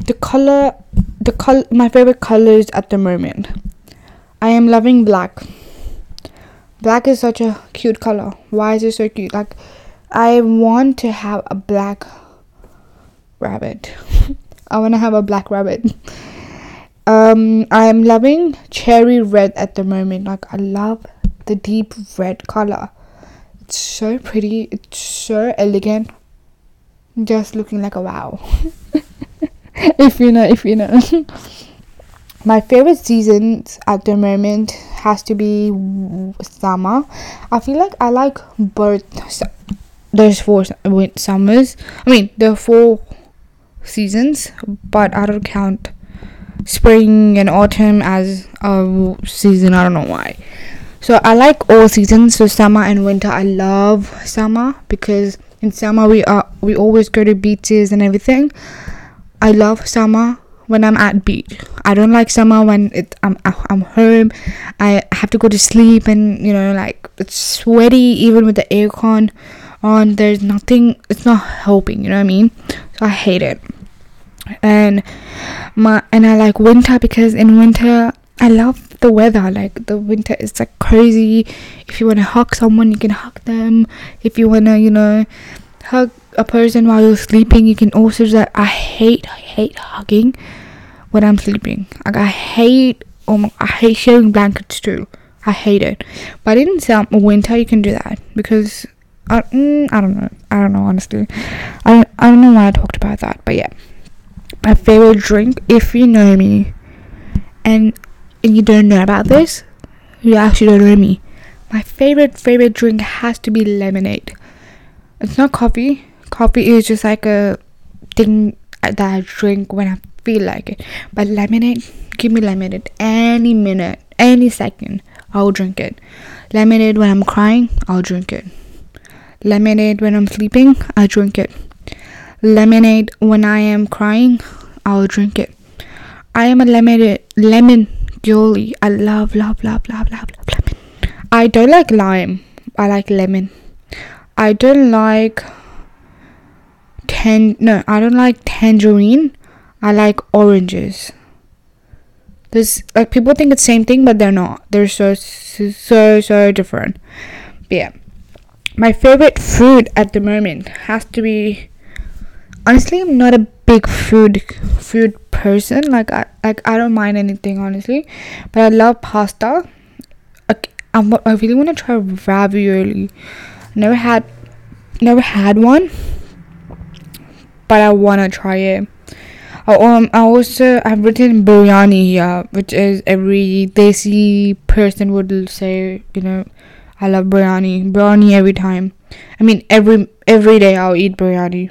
The 0.06 0.14
color, 0.14 0.74
the 1.20 1.32
color, 1.32 1.64
my 1.70 1.88
favorite 1.88 2.20
colors 2.20 2.66
at 2.72 2.90
the 2.90 2.98
moment. 2.98 3.48
I 4.40 4.50
am 4.50 4.68
loving 4.68 5.04
black. 5.04 5.42
Black 6.80 7.08
is 7.08 7.20
such 7.20 7.40
a 7.40 7.60
cute 7.72 8.00
color. 8.00 8.32
Why 8.50 8.74
is 8.74 8.84
it 8.84 8.92
so 8.92 9.08
cute? 9.08 9.34
Like 9.34 9.56
I 10.10 10.40
want 10.40 10.98
to 11.00 11.12
have 11.12 11.42
a 11.46 11.54
black 11.54 12.06
rabbit. 13.40 13.92
I 14.70 14.78
want 14.78 14.94
to 14.94 14.98
have 14.98 15.14
a 15.14 15.22
black 15.22 15.50
rabbit. 15.50 15.94
Um, 17.08 17.66
I'm 17.70 18.04
loving 18.04 18.54
cherry 18.68 19.22
red 19.22 19.54
at 19.56 19.76
the 19.76 19.82
moment. 19.82 20.26
Like 20.26 20.52
I 20.52 20.58
love 20.58 21.06
the 21.46 21.56
deep 21.56 21.94
red 22.18 22.46
color. 22.46 22.90
It's 23.62 23.78
so 23.78 24.18
pretty. 24.18 24.68
It's 24.70 24.98
so 24.98 25.54
elegant. 25.56 26.10
Just 27.24 27.54
looking 27.54 27.80
like 27.80 27.94
a 27.94 28.02
wow. 28.02 28.38
if 29.74 30.20
you 30.20 30.32
know, 30.32 30.44
if 30.44 30.66
you 30.66 30.76
know. 30.76 31.00
My 32.44 32.60
favorite 32.60 32.98
seasons 32.98 33.80
at 33.86 34.04
the 34.04 34.14
moment 34.14 34.72
has 35.00 35.22
to 35.24 35.34
be 35.34 35.72
summer. 36.42 37.04
I 37.50 37.60
feel 37.60 37.78
like 37.78 37.94
I 38.02 38.10
like 38.10 38.36
both 38.58 39.02
there's 40.12 40.42
four 40.42 40.64
summers. 41.16 41.76
I 42.06 42.10
mean, 42.10 42.28
there 42.36 42.52
are 42.52 42.56
four 42.56 43.00
seasons, 43.82 44.52
but 44.84 45.14
I 45.14 45.24
don't 45.24 45.42
count 45.44 45.88
spring 46.68 47.38
and 47.38 47.48
autumn 47.48 48.02
as 48.02 48.46
a 48.60 49.16
season. 49.24 49.72
I 49.72 49.82
don't 49.82 49.94
know 49.94 50.04
why. 50.04 50.36
So 51.00 51.18
I 51.24 51.34
like 51.34 51.68
all 51.70 51.88
seasons. 51.88 52.36
So 52.36 52.46
summer 52.46 52.82
and 52.82 53.04
winter, 53.04 53.28
I 53.28 53.42
love 53.42 54.06
summer 54.26 54.74
because 54.88 55.38
in 55.62 55.72
summer 55.72 56.06
we 56.06 56.22
are 56.24 56.46
we 56.60 56.76
always 56.76 57.08
go 57.08 57.24
to 57.24 57.34
beaches 57.34 57.90
and 57.90 58.02
everything. 58.02 58.52
I 59.40 59.52
love 59.52 59.88
summer 59.88 60.38
when 60.66 60.84
I'm 60.84 60.96
at 60.98 61.24
beach. 61.24 61.58
I 61.84 61.94
don't 61.94 62.12
like 62.12 62.28
summer 62.28 62.62
when 62.62 62.90
it 62.92 63.16
I'm 63.22 63.38
I'm 63.44 63.80
home. 63.80 64.30
I 64.78 65.02
have 65.12 65.30
to 65.30 65.38
go 65.38 65.48
to 65.48 65.58
sleep 65.58 66.06
and 66.06 66.44
you 66.46 66.52
know 66.52 66.74
like 66.74 67.08
it's 67.16 67.34
sweaty 67.34 67.96
even 67.96 68.44
with 68.44 68.56
the 68.56 68.66
aircon 68.70 69.30
on 69.82 70.16
there's 70.16 70.42
nothing 70.42 71.00
it's 71.08 71.24
not 71.24 71.36
helping 71.38 72.02
you 72.02 72.10
know 72.10 72.16
what 72.16 72.20
i 72.20 72.24
mean 72.24 72.50
so 72.98 73.06
i 73.06 73.08
hate 73.08 73.42
it 73.42 73.60
and 74.62 75.02
my 75.74 76.02
and 76.12 76.26
i 76.26 76.36
like 76.36 76.58
winter 76.58 76.98
because 76.98 77.34
in 77.34 77.58
winter 77.58 78.12
i 78.40 78.48
love 78.48 78.88
the 79.00 79.12
weather. 79.12 79.50
Like 79.50 79.86
the 79.86 79.96
winter 79.96 80.36
is 80.38 80.58
like 80.58 80.76
crazy 80.78 81.46
if 81.86 82.00
you 82.00 82.06
want 82.06 82.18
to 82.18 82.24
hug 82.24 82.54
someone 82.54 82.92
you 82.92 82.98
can 82.98 83.10
hug 83.10 83.40
them. 83.44 83.86
If 84.22 84.38
you 84.38 84.48
want 84.48 84.66
to 84.66 84.78
you 84.78 84.90
know 84.90 85.24
hug 85.84 86.10
a 86.36 86.44
person 86.44 86.86
while 86.86 87.00
you're 87.00 87.16
sleeping 87.16 87.66
you 87.66 87.76
can 87.76 87.90
also 87.92 88.24
do 88.24 88.30
that. 88.32 88.50
I 88.54 88.66
hate 88.66 89.26
i 89.28 89.38
hate 89.38 89.78
hugging 89.78 90.34
when 91.10 91.24
i'm 91.24 91.38
sleeping. 91.38 91.86
Like 92.04 92.16
i 92.16 92.26
hate 92.26 93.04
oh 93.26 93.50
i 93.58 93.66
hate 93.66 93.96
sharing 93.96 94.32
blankets 94.32 94.80
too. 94.80 95.06
I 95.46 95.52
hate 95.52 95.82
it. 95.82 96.04
But 96.44 96.58
in 96.58 96.80
some 96.80 97.06
winter 97.10 97.56
you 97.56 97.66
can 97.66 97.82
do 97.82 97.92
that 97.92 98.20
because 98.34 98.86
I, 99.30 99.42
mm, 99.42 99.92
I 99.92 100.00
don't 100.00 100.16
know. 100.16 100.28
I 100.50 100.60
don't 100.60 100.72
know 100.72 100.84
honestly. 100.84 101.26
I 101.84 102.04
I 102.18 102.30
don't 102.30 102.40
know 102.40 102.52
why 102.52 102.68
I 102.68 102.70
talked 102.70 102.96
about 102.96 103.20
that, 103.20 103.40
but 103.44 103.54
yeah. 103.54 103.68
My 104.62 104.74
favorite 104.74 105.18
drink, 105.18 105.62
if 105.68 105.94
you 105.94 106.06
know 106.06 106.36
me, 106.36 106.74
and 107.64 107.98
and 108.42 108.56
you 108.56 108.62
don't 108.62 108.88
know 108.88 109.02
about 109.02 109.26
this, 109.26 109.64
you 110.20 110.36
actually 110.36 110.66
don't 110.68 110.84
know 110.84 110.96
me. 110.96 111.20
My 111.72 111.82
favorite 111.82 112.38
favorite 112.38 112.72
drink 112.72 113.00
has 113.00 113.38
to 113.40 113.50
be 113.50 113.64
lemonade. 113.64 114.34
It's 115.20 115.36
not 115.36 115.52
coffee. 115.52 116.04
Coffee 116.30 116.68
is 116.68 116.86
just 116.86 117.04
like 117.04 117.26
a 117.26 117.58
thing 118.16 118.56
that 118.82 119.00
I 119.00 119.20
drink 119.20 119.72
when 119.72 119.88
I 119.88 119.98
feel 120.24 120.42
like 120.42 120.70
it. 120.70 120.82
But 121.12 121.26
lemonade, 121.26 121.84
give 122.16 122.32
me 122.32 122.40
lemonade 122.40 122.90
any 122.98 123.54
minute, 123.54 124.00
any 124.18 124.48
second. 124.48 125.02
I'll 125.34 125.50
drink 125.50 125.78
it. 125.80 126.00
Lemonade 126.52 126.96
when 126.96 127.10
I'm 127.10 127.22
crying, 127.22 127.68
I'll 127.86 128.02
drink 128.02 128.32
it. 128.32 128.46
Lemonade 129.44 130.00
when 130.00 130.14
I'm 130.14 130.26
sleeping, 130.26 130.76
I 130.96 131.06
drink 131.06 131.38
it. 131.38 131.50
Lemonade 132.42 133.10
when 133.18 133.44
I 133.44 133.58
am 133.58 133.86
crying, 133.86 134.40
I'll 134.86 135.06
drink 135.06 135.38
it. 135.38 135.54
I 136.34 136.46
am 136.46 136.60
a 136.60 136.64
lemonade 136.64 137.22
lemon 137.36 137.88
girly. 138.22 138.74
I 138.80 138.88
love, 138.88 139.34
love, 139.34 139.64
love, 139.64 139.88
love, 139.88 140.10
love, 140.10 140.30
love 140.30 140.48
lemon. 140.48 140.76
I 141.32 141.46
don't 141.46 141.70
like 141.70 141.90
lime. 141.90 142.44
I 142.76 142.88
like 142.88 143.10
lemon. 143.10 143.50
I 144.36 144.52
don't 144.52 144.90
like 144.90 145.42
tan 147.08 147.56
no, 147.58 147.82
I 147.88 147.98
don't 148.00 148.14
like 148.14 148.38
tangerine. 148.44 149.36
I 149.82 149.92
like 149.92 150.20
oranges. 150.32 151.12
This 152.50 152.82
like 152.94 153.10
people 153.10 153.34
think 153.34 153.52
it's 153.52 153.62
same 153.62 153.84
thing, 153.84 154.04
but 154.04 154.18
they're 154.18 154.32
not. 154.32 154.64
They're 154.70 154.88
so 154.88 155.14
so 155.14 156.20
so 156.20 156.52
different. 156.52 156.98
But 157.68 157.76
yeah 157.76 157.92
my 158.78 158.92
favorite 158.92 159.40
food 159.40 159.90
at 159.96 160.12
the 160.12 160.20
moment 160.20 160.68
has 160.86 161.04
to 161.06 161.20
be 161.20 161.68
honestly 162.68 163.00
i'm 163.00 163.16
not 163.16 163.32
a 163.32 163.38
big 163.38 163.88
food 163.88 164.42
food 164.78 165.16
person. 165.30 165.82
Like 165.88 166.12
i 166.12 166.26
like 166.44 166.66
i 166.68 166.76
don't 166.76 166.92
mind 166.92 167.16
anything 167.16 167.58
honestly. 167.58 168.06
But 168.52 168.60
i 168.62 168.68
love 168.68 169.00
pasta. 169.00 169.68
Like, 170.48 170.70
I'm, 170.92 171.14
i 171.24 171.32
really 171.32 171.54
want 171.54 171.68
to 171.68 171.74
try 171.74 171.96
ravioli. 171.96 173.10
Never 173.74 173.94
had 173.94 174.24
never 175.00 175.20
had 175.20 175.58
one 175.58 175.90
but 177.68 177.80
i 177.80 177.90
want 177.92 178.20
to 178.20 178.28
try 178.28 178.56
it. 178.56 178.88
Oh, 179.66 179.86
um, 179.86 180.08
I 180.14 180.20
also 180.20 180.80
I've 180.84 181.04
written 181.04 181.44
biryani 181.44 182.04
here, 182.04 182.48
which 182.52 182.72
is 182.72 183.02
every 183.06 183.70
desi 183.74 184.56
person 184.66 185.12
would 185.12 185.50
say, 185.50 186.02
you 186.14 186.22
know, 186.22 186.46
I 187.00 187.08
love 187.08 187.26
biryani. 187.26 187.92
Biryani 187.92 188.32
every 188.32 188.54
time. 188.54 188.92
I 189.40 189.44
mean, 189.44 189.64
every 189.70 190.08
every 190.26 190.58
day 190.58 190.76
I'll 190.76 190.96
eat 190.96 191.16
biryani. 191.16 191.70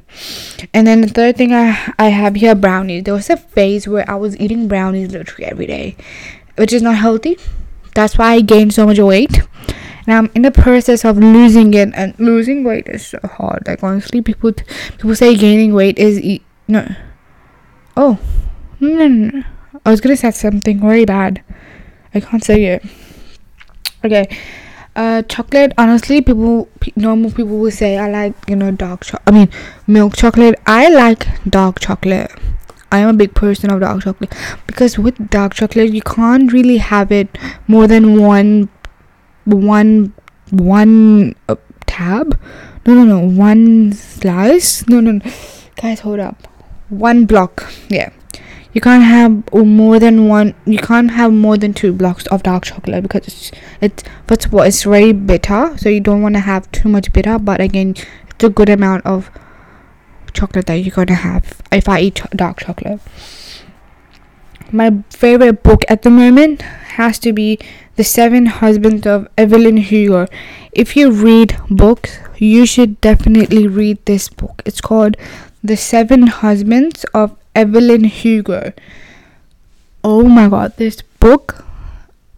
And 0.73 0.87
then 0.87 1.01
the 1.01 1.07
third 1.07 1.37
thing 1.37 1.53
I 1.53 1.93
I 1.99 2.09
have 2.09 2.35
here 2.35 2.55
brownies. 2.55 3.03
There 3.03 3.13
was 3.13 3.29
a 3.29 3.37
phase 3.37 3.87
where 3.87 4.09
I 4.09 4.15
was 4.15 4.37
eating 4.39 4.67
brownies 4.67 5.11
literally 5.11 5.45
every 5.45 5.67
day, 5.67 5.95
which 6.55 6.73
is 6.73 6.81
not 6.81 6.95
healthy. 6.95 7.37
That's 7.93 8.17
why 8.17 8.33
I 8.33 8.41
gained 8.41 8.73
so 8.73 8.85
much 8.85 8.99
weight. 8.99 9.41
And 10.05 10.15
I'm 10.15 10.31
in 10.35 10.41
the 10.43 10.51
process 10.51 11.03
of 11.03 11.17
losing 11.17 11.73
it, 11.73 11.89
and 11.93 12.17
losing 12.17 12.63
weight 12.63 12.87
is 12.87 13.05
so 13.05 13.19
hard. 13.23 13.67
Like 13.67 13.83
honestly, 13.83 14.21
people 14.21 14.53
people 14.53 15.15
say 15.15 15.35
gaining 15.35 15.73
weight 15.73 15.99
is 15.99 16.19
e- 16.19 16.43
no. 16.67 16.87
Oh, 17.97 18.19
no, 18.79 19.07
no, 19.07 19.07
no. 19.07 19.43
I 19.85 19.91
was 19.91 19.99
gonna 19.99 20.15
say 20.15 20.31
something 20.31 20.79
very 20.79 21.03
bad. 21.03 21.43
I 22.13 22.21
can't 22.21 22.43
say 22.43 22.65
it. 22.65 22.85
Okay 24.05 24.29
uh, 24.97 25.21
chocolate 25.23 25.73
honestly 25.77 26.21
people 26.21 26.67
normal 26.95 27.31
people 27.31 27.57
will 27.59 27.71
say 27.71 27.97
i 27.97 28.09
like 28.09 28.33
you 28.47 28.55
know 28.55 28.71
dark 28.71 29.05
chocolate 29.05 29.23
i 29.27 29.31
mean 29.31 29.49
milk 29.87 30.15
chocolate. 30.15 30.55
I 30.65 30.89
like 30.89 31.25
dark 31.49 31.79
chocolate. 31.79 32.31
I 32.91 32.99
am 32.99 33.09
a 33.09 33.13
big 33.13 33.33
person 33.33 33.71
of 33.71 33.79
dark 33.79 34.03
chocolate. 34.03 34.33
Because 34.65 34.99
with 34.99 35.29
dark 35.29 35.53
chocolate 35.53 35.93
you 35.93 36.01
can't 36.01 36.51
really 36.51 36.77
have 36.77 37.11
it 37.11 37.37
more 37.67 37.87
than 37.87 38.21
one 38.21 38.69
one 39.45 40.13
one 40.49 41.35
uh, 41.47 41.55
tab. 41.85 42.39
No 42.85 42.93
no 42.93 43.03
no 43.05 43.19
one 43.19 43.93
slice. 43.93 44.87
No 44.87 44.99
no 44.99 45.11
no. 45.13 45.31
Guys 45.81 46.01
hold 46.01 46.19
up. 46.19 46.47
One 46.89 47.25
block. 47.25 47.71
Yeah 47.89 48.11
you 48.77 48.81
can't 48.81 49.05
have 49.09 49.53
more 49.67 49.97
than 49.97 50.27
one 50.27 50.53
you 50.67 50.77
can't 50.77 51.09
have 51.19 51.33
more 51.33 51.57
than 51.57 51.73
two 51.73 51.91
blocks 51.91 52.27
of 52.27 52.43
dark 52.43 52.63
chocolate 52.63 53.01
because 53.01 53.27
it's 53.27 53.51
it's 53.81 54.03
first 54.27 54.45
of 54.45 54.53
all 54.53 54.61
it's 54.61 54.83
very 54.83 55.13
bitter 55.13 55.61
so 55.77 55.89
you 55.89 55.99
don't 55.99 56.21
want 56.21 56.35
to 56.35 56.41
have 56.47 56.71
too 56.71 56.87
much 56.87 57.11
bitter 57.11 57.39
but 57.39 57.59
again 57.59 57.95
it's 58.29 58.43
a 58.43 58.49
good 58.49 58.69
amount 58.69 59.03
of 59.03 59.31
chocolate 60.31 60.67
that 60.67 60.75
you're 60.75 60.93
gonna 60.93 61.15
have 61.15 61.59
if 61.71 61.89
i 61.89 61.99
eat 61.99 62.21
dark 62.35 62.59
chocolate. 62.59 63.01
My 64.71 64.91
favorite 65.09 65.63
book 65.63 65.83
at 65.89 66.03
the 66.03 66.11
moment 66.11 66.61
has 66.97 67.17
to 67.19 67.33
be 67.33 67.57
the 67.95 68.03
seven 68.03 68.45
husbands 68.45 69.07
of 69.07 69.27
evelyn 69.39 69.77
hugo. 69.77 70.27
If 70.71 70.95
you 70.95 71.09
read 71.09 71.57
books 71.71 72.19
you 72.37 72.67
should 72.67 73.01
definitely 73.01 73.65
read 73.67 74.05
this 74.05 74.29
book. 74.29 74.61
It's 74.65 74.81
called 74.81 75.17
the 75.63 75.77
seven 75.77 76.27
husbands 76.27 77.05
of 77.15 77.35
Evelyn 77.57 78.03
Hugo. 78.03 78.71
Oh 80.03 80.23
my 80.23 80.47
god, 80.47 80.77
this 80.77 81.01
book. 81.01 81.65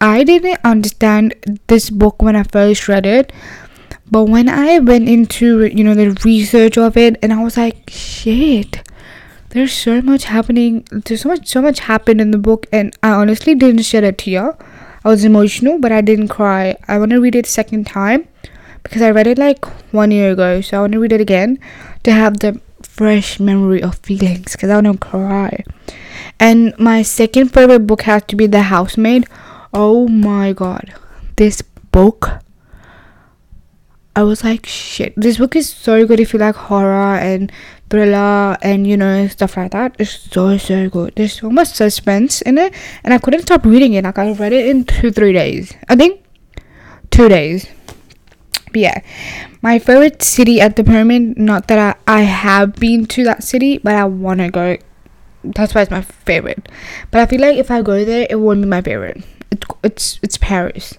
I 0.00 0.24
didn't 0.24 0.58
understand 0.64 1.34
this 1.66 1.90
book 1.90 2.22
when 2.22 2.36
I 2.36 2.42
first 2.42 2.88
read 2.88 3.04
it. 3.04 3.30
But 4.10 4.24
when 4.24 4.48
I 4.48 4.78
went 4.78 5.10
into, 5.10 5.66
you 5.66 5.84
know, 5.84 5.94
the 5.94 6.18
research 6.24 6.78
of 6.78 6.96
it 6.96 7.18
and 7.22 7.34
I 7.34 7.42
was 7.42 7.58
like, 7.58 7.90
shit. 7.90 8.80
There's 9.50 9.74
so 9.74 10.00
much 10.00 10.24
happening. 10.24 10.86
There's 10.90 11.20
so 11.20 11.28
much 11.28 11.46
so 11.46 11.60
much 11.60 11.80
happened 11.80 12.20
in 12.20 12.30
the 12.30 12.38
book 12.38 12.66
and 12.72 12.96
I 13.02 13.10
honestly 13.10 13.54
didn't 13.54 13.82
shed 13.82 14.04
a 14.04 14.12
tear. 14.12 14.56
I 15.04 15.08
was 15.08 15.24
emotional, 15.24 15.78
but 15.78 15.92
I 15.92 16.00
didn't 16.00 16.28
cry. 16.28 16.76
I 16.88 16.98
want 16.98 17.10
to 17.10 17.20
read 17.20 17.34
it 17.34 17.46
second 17.46 17.86
time 17.86 18.26
because 18.82 19.02
I 19.02 19.10
read 19.10 19.26
it 19.26 19.38
like 19.38 19.66
one 19.92 20.10
year 20.12 20.32
ago, 20.32 20.60
so 20.62 20.78
I 20.78 20.80
want 20.80 20.92
to 20.92 20.98
read 21.00 21.12
it 21.12 21.20
again 21.20 21.58
to 22.04 22.12
have 22.12 22.40
the 22.40 22.60
fresh 22.90 23.40
memory 23.40 23.82
of 23.82 23.96
feelings 23.96 24.52
because 24.52 24.70
I 24.70 24.80
to 24.80 24.96
cry. 24.98 25.64
And 26.38 26.74
my 26.78 27.02
second 27.02 27.48
favorite 27.52 27.86
book 27.86 28.02
has 28.02 28.22
to 28.24 28.36
be 28.36 28.46
The 28.46 28.62
Housemaid. 28.62 29.26
Oh 29.72 30.08
my 30.08 30.52
god. 30.52 30.92
This 31.36 31.62
book. 31.62 32.30
I 34.16 34.22
was 34.24 34.42
like, 34.42 34.66
shit. 34.66 35.14
This 35.16 35.38
book 35.38 35.54
is 35.54 35.70
so 35.70 36.06
good 36.06 36.20
if 36.20 36.32
you 36.32 36.38
like 36.38 36.56
horror 36.56 37.16
and 37.16 37.52
thriller 37.90 38.56
and 38.62 38.86
you 38.86 38.96
know 38.96 39.26
stuff 39.28 39.56
like 39.56 39.72
that. 39.72 39.96
It's 39.98 40.10
so 40.10 40.56
so 40.56 40.88
good. 40.88 41.14
There's 41.16 41.34
so 41.34 41.50
much 41.50 41.68
suspense 41.68 42.42
in 42.42 42.58
it, 42.58 42.74
and 43.04 43.14
I 43.14 43.18
couldn't 43.18 43.42
stop 43.42 43.64
reading 43.64 43.94
it. 43.94 44.04
Like 44.04 44.18
I 44.18 44.32
read 44.32 44.52
it 44.52 44.66
in 44.66 44.84
two 44.84 45.10
three 45.10 45.32
days. 45.32 45.72
I 45.88 45.96
think 45.96 46.22
two 47.10 47.28
days. 47.28 47.66
But 48.72 48.80
yeah, 48.80 49.00
my 49.62 49.78
favorite 49.78 50.22
city 50.22 50.60
at 50.60 50.76
the 50.76 50.84
moment, 50.84 51.38
not 51.38 51.68
that 51.68 51.96
I, 52.06 52.20
I 52.20 52.22
have 52.22 52.76
been 52.76 53.06
to 53.06 53.24
that 53.24 53.42
city, 53.42 53.78
but 53.78 53.94
I 53.94 54.04
want 54.04 54.40
to 54.40 54.50
go. 54.50 54.76
That's 55.42 55.74
why 55.74 55.82
it's 55.82 55.90
my 55.90 56.02
favorite. 56.02 56.68
But 57.10 57.20
I 57.20 57.26
feel 57.26 57.40
like 57.40 57.56
if 57.56 57.70
I 57.70 57.82
go 57.82 58.04
there, 58.04 58.26
it 58.28 58.36
won't 58.36 58.62
be 58.62 58.68
my 58.68 58.82
favorite. 58.82 59.24
It's 59.50 59.66
it's 59.82 60.20
it's 60.22 60.38
Paris. 60.38 60.98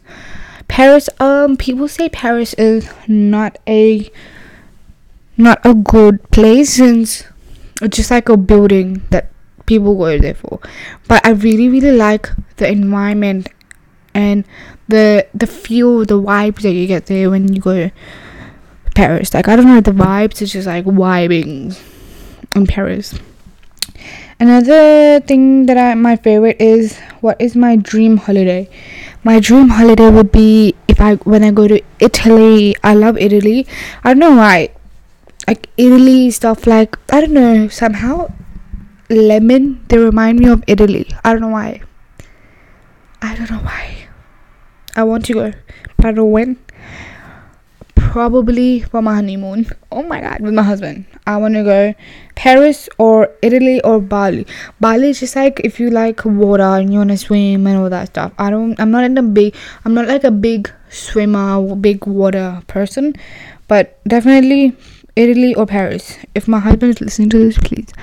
Paris. 0.68 1.10
Um, 1.20 1.58
people 1.58 1.88
say 1.88 2.10
Paris 2.10 2.54
is 2.56 2.90
not 3.08 3.58
a 3.68 4.12
not 5.38 5.60
a 5.66 5.74
good 5.74 6.30
place 6.32 6.74
since 6.74 7.24
it's 7.82 7.98
just 7.98 8.12
like 8.12 8.30
a 8.30 8.38
building 8.38 9.02
that 9.10 9.32
people 9.66 9.96
go 9.96 10.18
there 10.18 10.36
for. 10.36 10.60
But 11.08 11.26
I 11.26 11.32
really 11.32 11.70
really 11.70 11.92
like 11.92 12.30
the 12.58 12.70
environment 12.70 13.48
and 14.14 14.46
the 14.92 15.26
the 15.34 15.48
feel, 15.48 16.06
the 16.06 16.22
vibes 16.22 16.62
that 16.62 16.74
you 16.74 16.86
get 16.86 17.08
there 17.08 17.32
when 17.32 17.52
you 17.54 17.60
go 17.60 17.74
to 17.74 17.92
Paris. 18.94 19.34
Like 19.34 19.48
I 19.48 19.56
don't 19.56 19.66
know 19.66 19.82
the 19.82 19.92
vibes, 19.92 20.42
it's 20.42 20.52
just 20.52 20.68
like 20.68 20.86
vibing 20.86 21.80
in 22.56 22.68
Paris. 22.68 23.16
Another 24.40 25.20
thing 25.22 25.66
that 25.68 25.78
I 25.78 25.94
my 25.96 26.16
favorite 26.16 26.60
is 26.60 26.98
what 27.22 27.40
is 27.40 27.56
my 27.56 27.76
dream 27.76 28.18
holiday? 28.18 28.70
My 29.24 29.40
dream 29.40 29.70
holiday 29.70 30.10
would 30.10 30.32
be 30.32 30.76
if 30.88 31.00
I 31.00 31.16
when 31.30 31.44
I 31.44 31.52
go 31.52 31.68
to 31.68 31.82
Italy. 32.00 32.76
I 32.84 32.94
love 32.94 33.18
Italy. 33.18 33.68
I 34.04 34.14
don't 34.14 34.20
know 34.20 34.36
why. 34.36 34.74
Like 35.48 35.70
Italy 35.78 36.32
stuff 36.32 36.66
like 36.66 36.98
I 37.14 37.22
don't 37.22 37.34
know, 37.34 37.68
somehow 37.68 38.34
lemon 39.10 39.84
they 39.90 39.98
remind 39.98 40.40
me 40.40 40.50
of 40.50 40.64
Italy. 40.68 41.08
I 41.24 41.34
don't 41.34 41.42
know 41.42 41.54
why. 41.54 41.82
I 43.22 43.36
don't 43.36 43.52
know 43.52 43.62
why. 43.62 44.01
I 44.96 45.04
want 45.04 45.26
to 45.26 45.34
go, 45.34 45.54
but 45.98 46.18
when. 46.18 46.58
Probably 47.96 48.82
for 48.82 49.02
my 49.02 49.16
honeymoon. 49.16 49.68
Oh 49.90 50.04
my 50.04 50.20
god, 50.20 50.42
with 50.42 50.54
my 50.54 50.64
husband. 50.64 51.06
I 51.26 51.38
want 51.38 51.54
to 51.54 51.64
go 51.64 51.94
Paris 52.36 52.90
or 52.98 53.32
Italy 53.42 53.80
or 53.84 54.02
Bali. 54.02 54.46
Bali 54.82 55.12
is 55.12 55.22
just 55.22 55.36
like 55.38 55.62
if 55.64 55.80
you 55.80 55.90
like 55.90 56.26
water 56.26 56.64
and 56.64 56.92
you 56.92 56.98
want 56.98 57.12
to 57.12 57.18
swim 57.18 57.66
and 57.68 57.78
all 57.78 57.90
that 57.90 58.08
stuff. 58.10 58.34
I 58.38 58.50
don't. 58.50 58.78
I'm 58.82 58.92
not 58.92 59.06
in 59.06 59.18
a 59.18 59.24
big. 59.24 59.56
I'm 59.86 59.94
not 59.94 60.08
like 60.08 60.26
a 60.26 60.32
big 60.32 60.70
swimmer, 60.90 61.74
big 61.76 62.06
water 62.06 62.62
person, 62.68 63.16
but 63.70 64.04
definitely 64.06 64.76
Italy 65.16 65.56
or 65.56 65.66
Paris. 65.66 66.18
If 66.36 66.50
my 66.50 66.60
husband 66.60 66.96
is 66.96 67.00
listening 67.00 67.30
to 67.30 67.38
this, 67.38 67.58
please, 67.58 67.94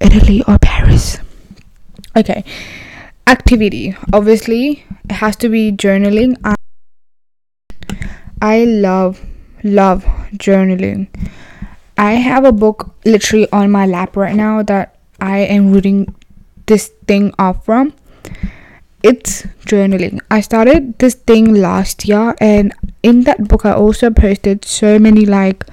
Italy 0.00 0.42
or 0.48 0.58
Paris. 0.58 1.18
Okay 2.16 2.44
activity. 3.28 3.94
Obviously 4.12 4.84
it 5.04 5.12
has 5.12 5.36
to 5.36 5.48
be 5.48 5.70
journaling 5.70 6.36
I, 8.40 8.64
love 8.64 9.24
love 9.62 10.04
journaling. 10.32 11.08
I 11.98 12.12
have 12.12 12.44
a 12.44 12.52
book 12.52 12.94
literally 13.04 13.50
on 13.52 13.70
my 13.70 13.86
lap 13.86 14.16
right 14.16 14.34
now 14.34 14.62
that 14.62 14.94
i 15.20 15.38
am 15.38 15.72
reading 15.72 16.14
this 16.66 16.88
thing 17.06 17.34
off 17.38 17.64
from. 17.64 17.92
It's 19.02 19.42
journaling. 19.64 20.20
I 20.30 20.40
started 20.40 20.98
this 20.98 21.14
thing 21.14 21.54
last 21.54 22.06
year 22.06 22.34
and 22.40 22.72
in 23.02 23.24
that 23.24 23.48
book 23.48 23.66
i 23.66 23.72
also 23.72 24.10
posted 24.10 24.64
so 24.64 24.98
many 24.98 25.26
like 25.26 25.66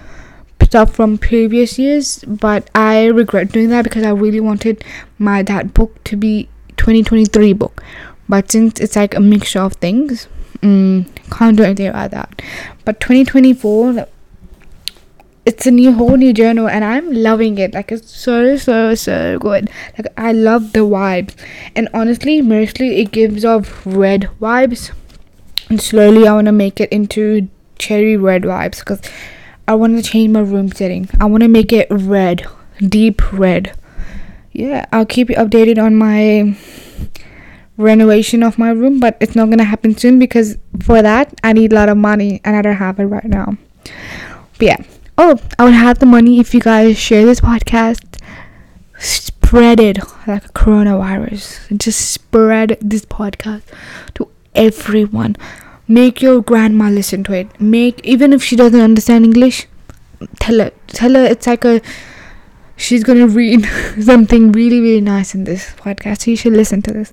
stuff 0.64 0.96
from 0.96 1.18
previous 1.18 1.78
years 1.78 2.24
but 2.28 2.70
i 2.74 3.06
regret 3.06 3.52
doing 3.52 3.70
that 3.70 3.84
because 3.84 4.04
i 4.04 4.10
really 4.10 4.40
wanted 4.40 4.84
my 5.20 5.44
that 5.44 5.74
book 5.76 6.04
to 6.04 6.18
be 6.18 6.50
2023 6.78 7.54
book. 7.54 7.84
But 8.28 8.52
since 8.52 8.80
it's 8.80 8.96
like 8.96 9.16
a 9.16 9.20
mixture 9.20 9.60
of 9.60 9.74
things 9.74 10.28
mm, 10.66 11.06
can't 11.32 11.58
do 11.58 11.64
anything 11.64 11.88
about 11.88 12.12
that. 12.12 12.42
But 12.84 13.00
2024 13.00 14.08
it's 15.46 15.68
a 15.68 15.72
new 15.72 15.94
whole 15.94 16.18
new 16.18 16.34
journal 16.34 16.68
and 16.68 16.84
i'm 16.84 17.12
loving 17.12 17.58
it. 17.60 17.74
Like 17.74 17.92
it's 17.92 18.10
so 18.10 18.58
so 18.58 18.96
so 18.96 19.38
good. 19.40 19.70
Like 19.98 20.08
i 20.18 20.32
love 20.32 20.74
the 20.74 20.80
vibes. 20.80 21.36
And 21.76 21.88
honestly 21.94 22.42
mostly 22.42 22.98
it 23.02 23.12
gives 23.12 23.46
off 23.46 23.86
red 23.86 24.30
vibes. 24.42 24.92
And 25.70 25.82
slowly 25.82 26.28
i 26.28 26.34
want 26.34 26.46
to 26.46 26.52
make 26.52 26.80
it 26.80 26.92
into 26.92 27.50
cherry 27.78 28.16
red 28.18 28.44
vibes 28.44 28.80
because 28.80 29.02
i 29.68 29.76
want 29.76 29.98
to 29.98 30.04
change 30.04 30.32
my 30.32 30.40
room 30.40 30.72
setting. 30.72 31.10
I 31.20 31.26
want 31.26 31.44
to 31.44 31.50
make 31.50 31.72
it 31.72 31.88
red 31.90 32.46
deep 32.80 33.32
red 33.32 33.78
yeah, 34.56 34.86
I'll 34.92 35.06
keep 35.06 35.30
you 35.30 35.36
updated 35.36 35.82
on 35.82 35.96
my 35.96 36.58
renovation 37.78 38.42
of 38.42 38.58
my 38.58 38.72
room, 38.72 39.00
but 39.00 39.18
it's 39.20 39.36
not 39.36 39.50
gonna 39.50 39.66
happen 39.66 39.98
soon 39.98 40.18
because 40.18 40.58
for 40.84 41.02
that 41.02 41.34
I 41.44 41.54
need 41.54 41.74
a 41.74 41.76
lot 41.76 41.90
of 41.90 41.98
money 41.98 42.42
and 42.44 42.56
I 42.56 42.62
don't 42.62 42.76
have 42.76 43.00
it 43.00 43.06
right 43.06 43.26
now. 43.26 43.58
But 44.58 44.62
yeah. 44.62 44.78
Oh, 45.18 45.40
I 45.58 45.64
would 45.64 45.74
have 45.74 46.00
the 46.00 46.06
money 46.06 46.40
if 46.40 46.54
you 46.54 46.60
guys 46.60 46.98
share 46.98 47.26
this 47.26 47.40
podcast. 47.40 48.20
Spread 48.98 49.80
it 49.80 49.98
like 50.28 50.46
a 50.46 50.50
coronavirus. 50.50 51.78
Just 51.78 52.12
spread 52.12 52.78
this 52.82 53.06
podcast 53.06 53.64
to 54.16 54.30
everyone. 54.54 55.36
make 55.88 56.22
your 56.22 56.42
grandma 56.42 56.90
listen 56.90 57.24
to 57.24 57.34
it 57.34 57.48
make 57.62 58.00
even 58.04 58.34
if 58.34 58.44
she 58.44 58.56
doesn't 58.56 58.82
understand 58.82 59.24
english 59.24 59.68
tell 60.40 60.60
her 60.60 60.72
tell 60.88 61.14
her 61.14 61.24
it's 61.26 61.46
like 61.46 61.64
a 61.64 61.80
she's 62.78 63.04
gonna 63.04 63.28
read 63.28 63.66
something 64.02 64.52
really 64.52 64.80
really 64.80 65.02
nice 65.02 65.36
in 65.36 65.44
this 65.44 65.72
podcast. 65.76 66.24
So 66.24 66.32
you 66.32 66.38
should 66.38 66.54
listen 66.54 66.82
to 66.84 66.94
this. 66.94 67.12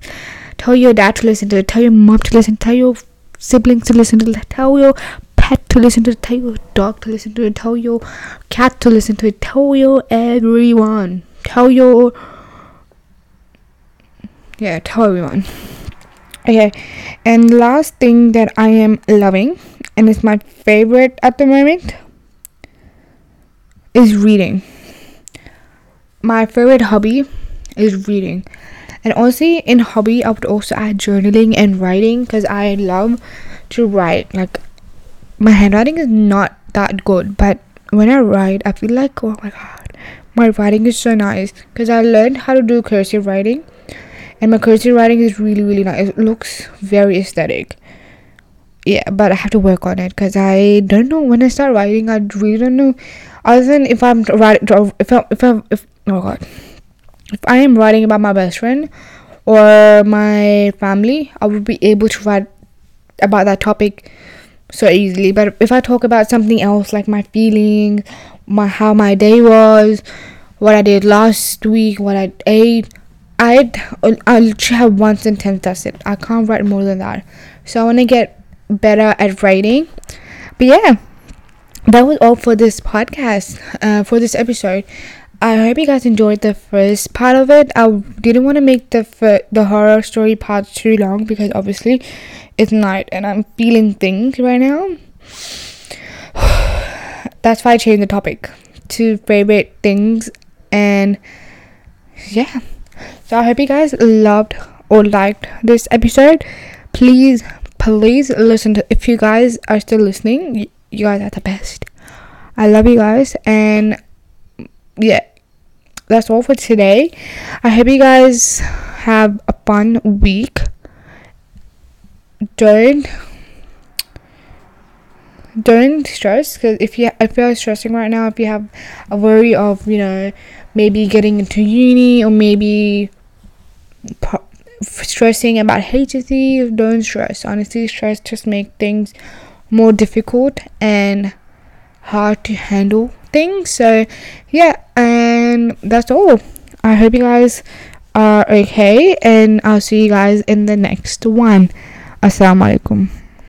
Tell 0.57 0.75
your 0.75 0.93
dad 0.93 1.15
to 1.17 1.25
listen 1.25 1.49
to 1.49 1.57
it. 1.57 1.67
Tell 1.67 1.81
your 1.81 1.91
mom 1.91 2.19
to 2.19 2.33
listen. 2.35 2.57
Tell 2.57 2.73
your 2.73 2.95
siblings 3.37 3.85
to 3.87 3.93
listen 3.93 4.19
to 4.19 4.29
it. 4.29 4.49
Tell 4.49 4.79
your 4.79 4.93
pet 5.35 5.67
to 5.69 5.79
listen 5.79 6.03
to 6.05 6.11
it. 6.11 6.21
Tell 6.21 6.37
your 6.37 6.55
dog 6.73 7.01
to 7.01 7.09
listen 7.09 7.33
to 7.35 7.43
it. 7.43 7.55
Tell 7.55 7.75
your 7.75 7.99
cat 8.49 8.79
to 8.81 8.89
listen 8.89 9.15
to 9.17 9.27
it. 9.27 9.41
Tell 9.41 9.75
your 9.75 10.03
everyone. 10.09 11.23
Tell 11.43 11.69
your 11.69 12.13
yeah 14.59 14.79
tell 14.83 15.05
everyone. 15.05 15.43
Okay. 16.47 16.71
And 17.25 17.49
last 17.57 17.95
thing 17.95 18.33
that 18.33 18.51
i 18.57 18.67
am 18.67 18.99
loving 19.07 19.57
and 19.95 20.09
it's 20.09 20.23
my 20.23 20.37
favorite 20.37 21.19
at 21.23 21.37
the 21.37 21.45
moment 21.45 21.95
is 23.93 24.15
reading 24.15 24.61
my 26.23 26.45
favorite 26.45 26.81
hobby 26.81 27.25
is 27.75 28.07
reading. 28.07 28.45
And 29.03 29.13
honestly 29.15 29.57
in 29.57 29.79
hobby 29.79 30.23
i 30.23 30.29
would 30.29 30.45
also 30.45 30.75
add 30.75 30.97
journaling 30.97 31.53
and 31.57 31.79
writing 31.79 32.23
because 32.23 32.45
i 32.45 32.75
love 32.75 33.21
to 33.71 33.85
write. 33.85 34.33
Like 34.33 34.61
my 35.37 35.51
handwriting 35.51 35.97
is 35.97 36.07
not 36.07 36.57
that 36.73 37.03
good 37.03 37.35
but 37.35 37.59
when 37.89 38.09
i 38.09 38.19
write 38.19 38.61
i 38.65 38.71
feel 38.71 38.91
like 38.91 39.23
oh 39.23 39.35
my 39.43 39.49
god 39.49 39.97
my 40.35 40.49
writing 40.49 40.87
is 40.87 40.97
so 40.97 41.13
nice. 41.13 41.53
Because 41.73 41.89
i 41.89 42.01
learned 42.01 42.37
how 42.37 42.53
to 42.53 42.61
do 42.61 42.81
cursive 42.81 43.25
writing 43.27 43.63
and 44.39 44.49
my 44.49 44.57
cursive 44.57 44.95
writing 44.95 45.19
is 45.19 45.39
really 45.39 45.63
really 45.63 45.83
nice. 45.83 46.09
It 46.09 46.17
looks 46.17 46.67
very 46.79 47.19
aesthetic. 47.19 47.75
Yeah 48.85 49.09
but 49.09 49.33
i 49.33 49.35
have 49.35 49.51
to 49.51 49.59
work 49.59 49.85
on 49.85 49.99
it 49.99 50.09
because 50.15 50.37
i 50.37 50.79
don't 50.85 51.09
know. 51.09 51.21
When 51.21 51.43
i 51.43 51.49
start 51.49 51.75
writing 51.75 52.09
i 52.09 52.19
really 52.35 52.59
don't 52.59 52.77
know. 52.77 52.95
Other 53.43 53.65
than 53.65 53.85
if 53.85 54.01
i'm 54.01 54.23
writing 54.23 54.69
if 54.99 55.11
i 55.11 55.25
if 55.29 55.43
i 55.43 55.61
if 55.69 55.85
oh 56.07 56.21
god 56.21 56.41
if 57.31 57.39
i 57.47 57.57
am 57.57 57.75
writing 57.75 58.03
about 58.03 58.21
my 58.21 58.33
best 58.33 58.59
friend 58.59 58.89
or 59.45 60.03
my 60.03 60.71
family 60.79 61.31
i 61.41 61.45
would 61.45 61.63
be 61.63 61.77
able 61.81 62.07
to 62.09 62.23
write 62.23 62.47
about 63.21 63.45
that 63.45 63.59
topic 63.59 64.11
so 64.71 64.89
easily 64.89 65.31
but 65.31 65.55
if 65.59 65.71
i 65.71 65.79
talk 65.79 66.03
about 66.03 66.29
something 66.29 66.61
else 66.61 66.93
like 66.93 67.07
my 67.07 67.21
feelings 67.21 68.01
my 68.47 68.67
how 68.67 68.93
my 68.93 69.15
day 69.15 69.41
was 69.41 70.03
what 70.59 70.75
i 70.75 70.81
did 70.81 71.03
last 71.03 71.65
week 71.65 71.99
what 71.99 72.15
i 72.15 72.31
ate 72.45 72.89
I'd 73.39 73.75
I 74.25 74.39
literally 74.39 74.77
have 74.77 74.99
one 74.99 75.17
sentence. 75.17 75.63
That's 75.63 75.85
it. 75.85 76.01
I 76.05 76.15
can't 76.15 76.47
write 76.47 76.65
more 76.65 76.83
than 76.83 76.99
that. 76.99 77.25
So 77.65 77.81
I 77.81 77.83
want 77.83 77.97
to 77.97 78.05
get 78.05 78.41
better 78.69 79.15
at 79.19 79.43
writing. 79.43 79.87
But 80.57 80.67
yeah, 80.67 80.95
that 81.87 82.01
was 82.03 82.17
all 82.21 82.35
for 82.35 82.55
this 82.55 82.79
podcast. 82.79 83.59
Uh, 83.81 84.03
for 84.03 84.19
this 84.19 84.33
episode. 84.35 84.85
I 85.43 85.57
hope 85.57 85.77
you 85.77 85.85
guys 85.85 86.05
enjoyed 86.05 86.39
the 86.39 86.53
first 86.53 87.13
part 87.13 87.35
of 87.35 87.49
it. 87.49 87.69
I 87.75 87.89
didn't 88.21 88.45
want 88.45 88.55
to 88.55 88.61
make 88.61 88.91
the 88.91 89.43
the 89.51 89.65
horror 89.65 90.01
story 90.01 90.37
part 90.37 90.67
too 90.67 90.95
long 90.95 91.25
because 91.25 91.51
obviously 91.53 92.01
it's 92.57 92.71
night 92.71 93.09
and 93.11 93.27
I'm 93.27 93.43
feeling 93.57 93.93
things 93.93 94.39
right 94.39 94.61
now. 94.61 94.95
That's 97.41 97.65
why 97.65 97.73
I 97.73 97.77
changed 97.77 98.01
the 98.01 98.07
topic 98.07 98.49
to 98.95 99.17
favorite 99.17 99.75
things 99.83 100.29
and 100.71 101.19
yeah. 102.29 102.61
So 103.25 103.37
I 103.39 103.43
hope 103.43 103.59
you 103.59 103.67
guys 103.67 103.93
loved 103.99 104.55
or 104.87 105.03
liked 105.03 105.47
this 105.61 105.89
episode. 105.91 106.45
Please, 106.93 107.43
please 107.79 108.29
listen 108.29 108.75
to. 108.75 108.85
If 108.89 109.09
you 109.09 109.17
guys 109.17 109.57
are 109.67 109.81
still 109.81 109.99
listening, 109.99 110.71
you 110.89 111.05
guys 111.05 111.21
are 111.21 111.31
the 111.31 111.41
best. 111.41 111.83
I 112.55 112.69
love 112.69 112.87
you 112.87 112.95
guys, 112.95 113.35
and 113.45 114.01
yeah, 114.95 115.19
that's 116.13 116.29
all 116.29 116.43
for 116.43 116.53
today. 116.53 117.11
I 117.63 117.69
hope 117.69 117.87
you 117.87 117.97
guys 117.97 118.59
have 119.09 119.41
a 119.47 119.53
fun 119.65 119.99
week. 120.03 120.59
Don't 122.55 123.07
don't 125.59 126.05
stress 126.05 126.55
because 126.55 126.77
if 126.79 126.99
you 126.99 127.09
if 127.19 127.35
you're 127.35 127.55
stressing 127.55 127.93
right 127.93 128.09
now, 128.09 128.27
if 128.27 128.39
you 128.39 128.45
have 128.45 128.69
a 129.09 129.17
worry 129.17 129.55
of 129.55 129.87
you 129.87 129.97
know 129.97 130.31
maybe 130.75 131.07
getting 131.07 131.39
into 131.39 131.63
uni 131.63 132.23
or 132.23 132.29
maybe 132.29 133.09
stressing 134.81 135.57
about 135.57 135.81
HSC, 135.81 136.75
don't 136.75 137.01
stress. 137.01 137.43
Honestly, 137.43 137.87
stress 137.87 138.19
just 138.19 138.45
make 138.45 138.71
things 138.73 139.13
more 139.71 139.91
difficult 139.91 140.59
and 140.79 141.33
hard 142.01 142.43
to 142.43 142.53
handle 142.53 143.07
things. 143.31 143.71
So 143.71 144.05
yeah, 144.51 144.75
and 145.53 145.77
that's 145.85 146.09
all. 146.09 146.41
I 146.83 146.95
hope 146.97 147.13
you 147.13 147.23
guys 147.23 147.63
are 148.15 148.43
okay, 148.49 149.15
and 149.21 149.61
I'll 149.63 149.79
see 149.79 150.03
you 150.03 150.09
guys 150.09 150.41
in 150.49 150.65
the 150.65 150.75
next 150.75 151.25
one. 151.25 151.69
Assalamualaikum. 152.19 153.22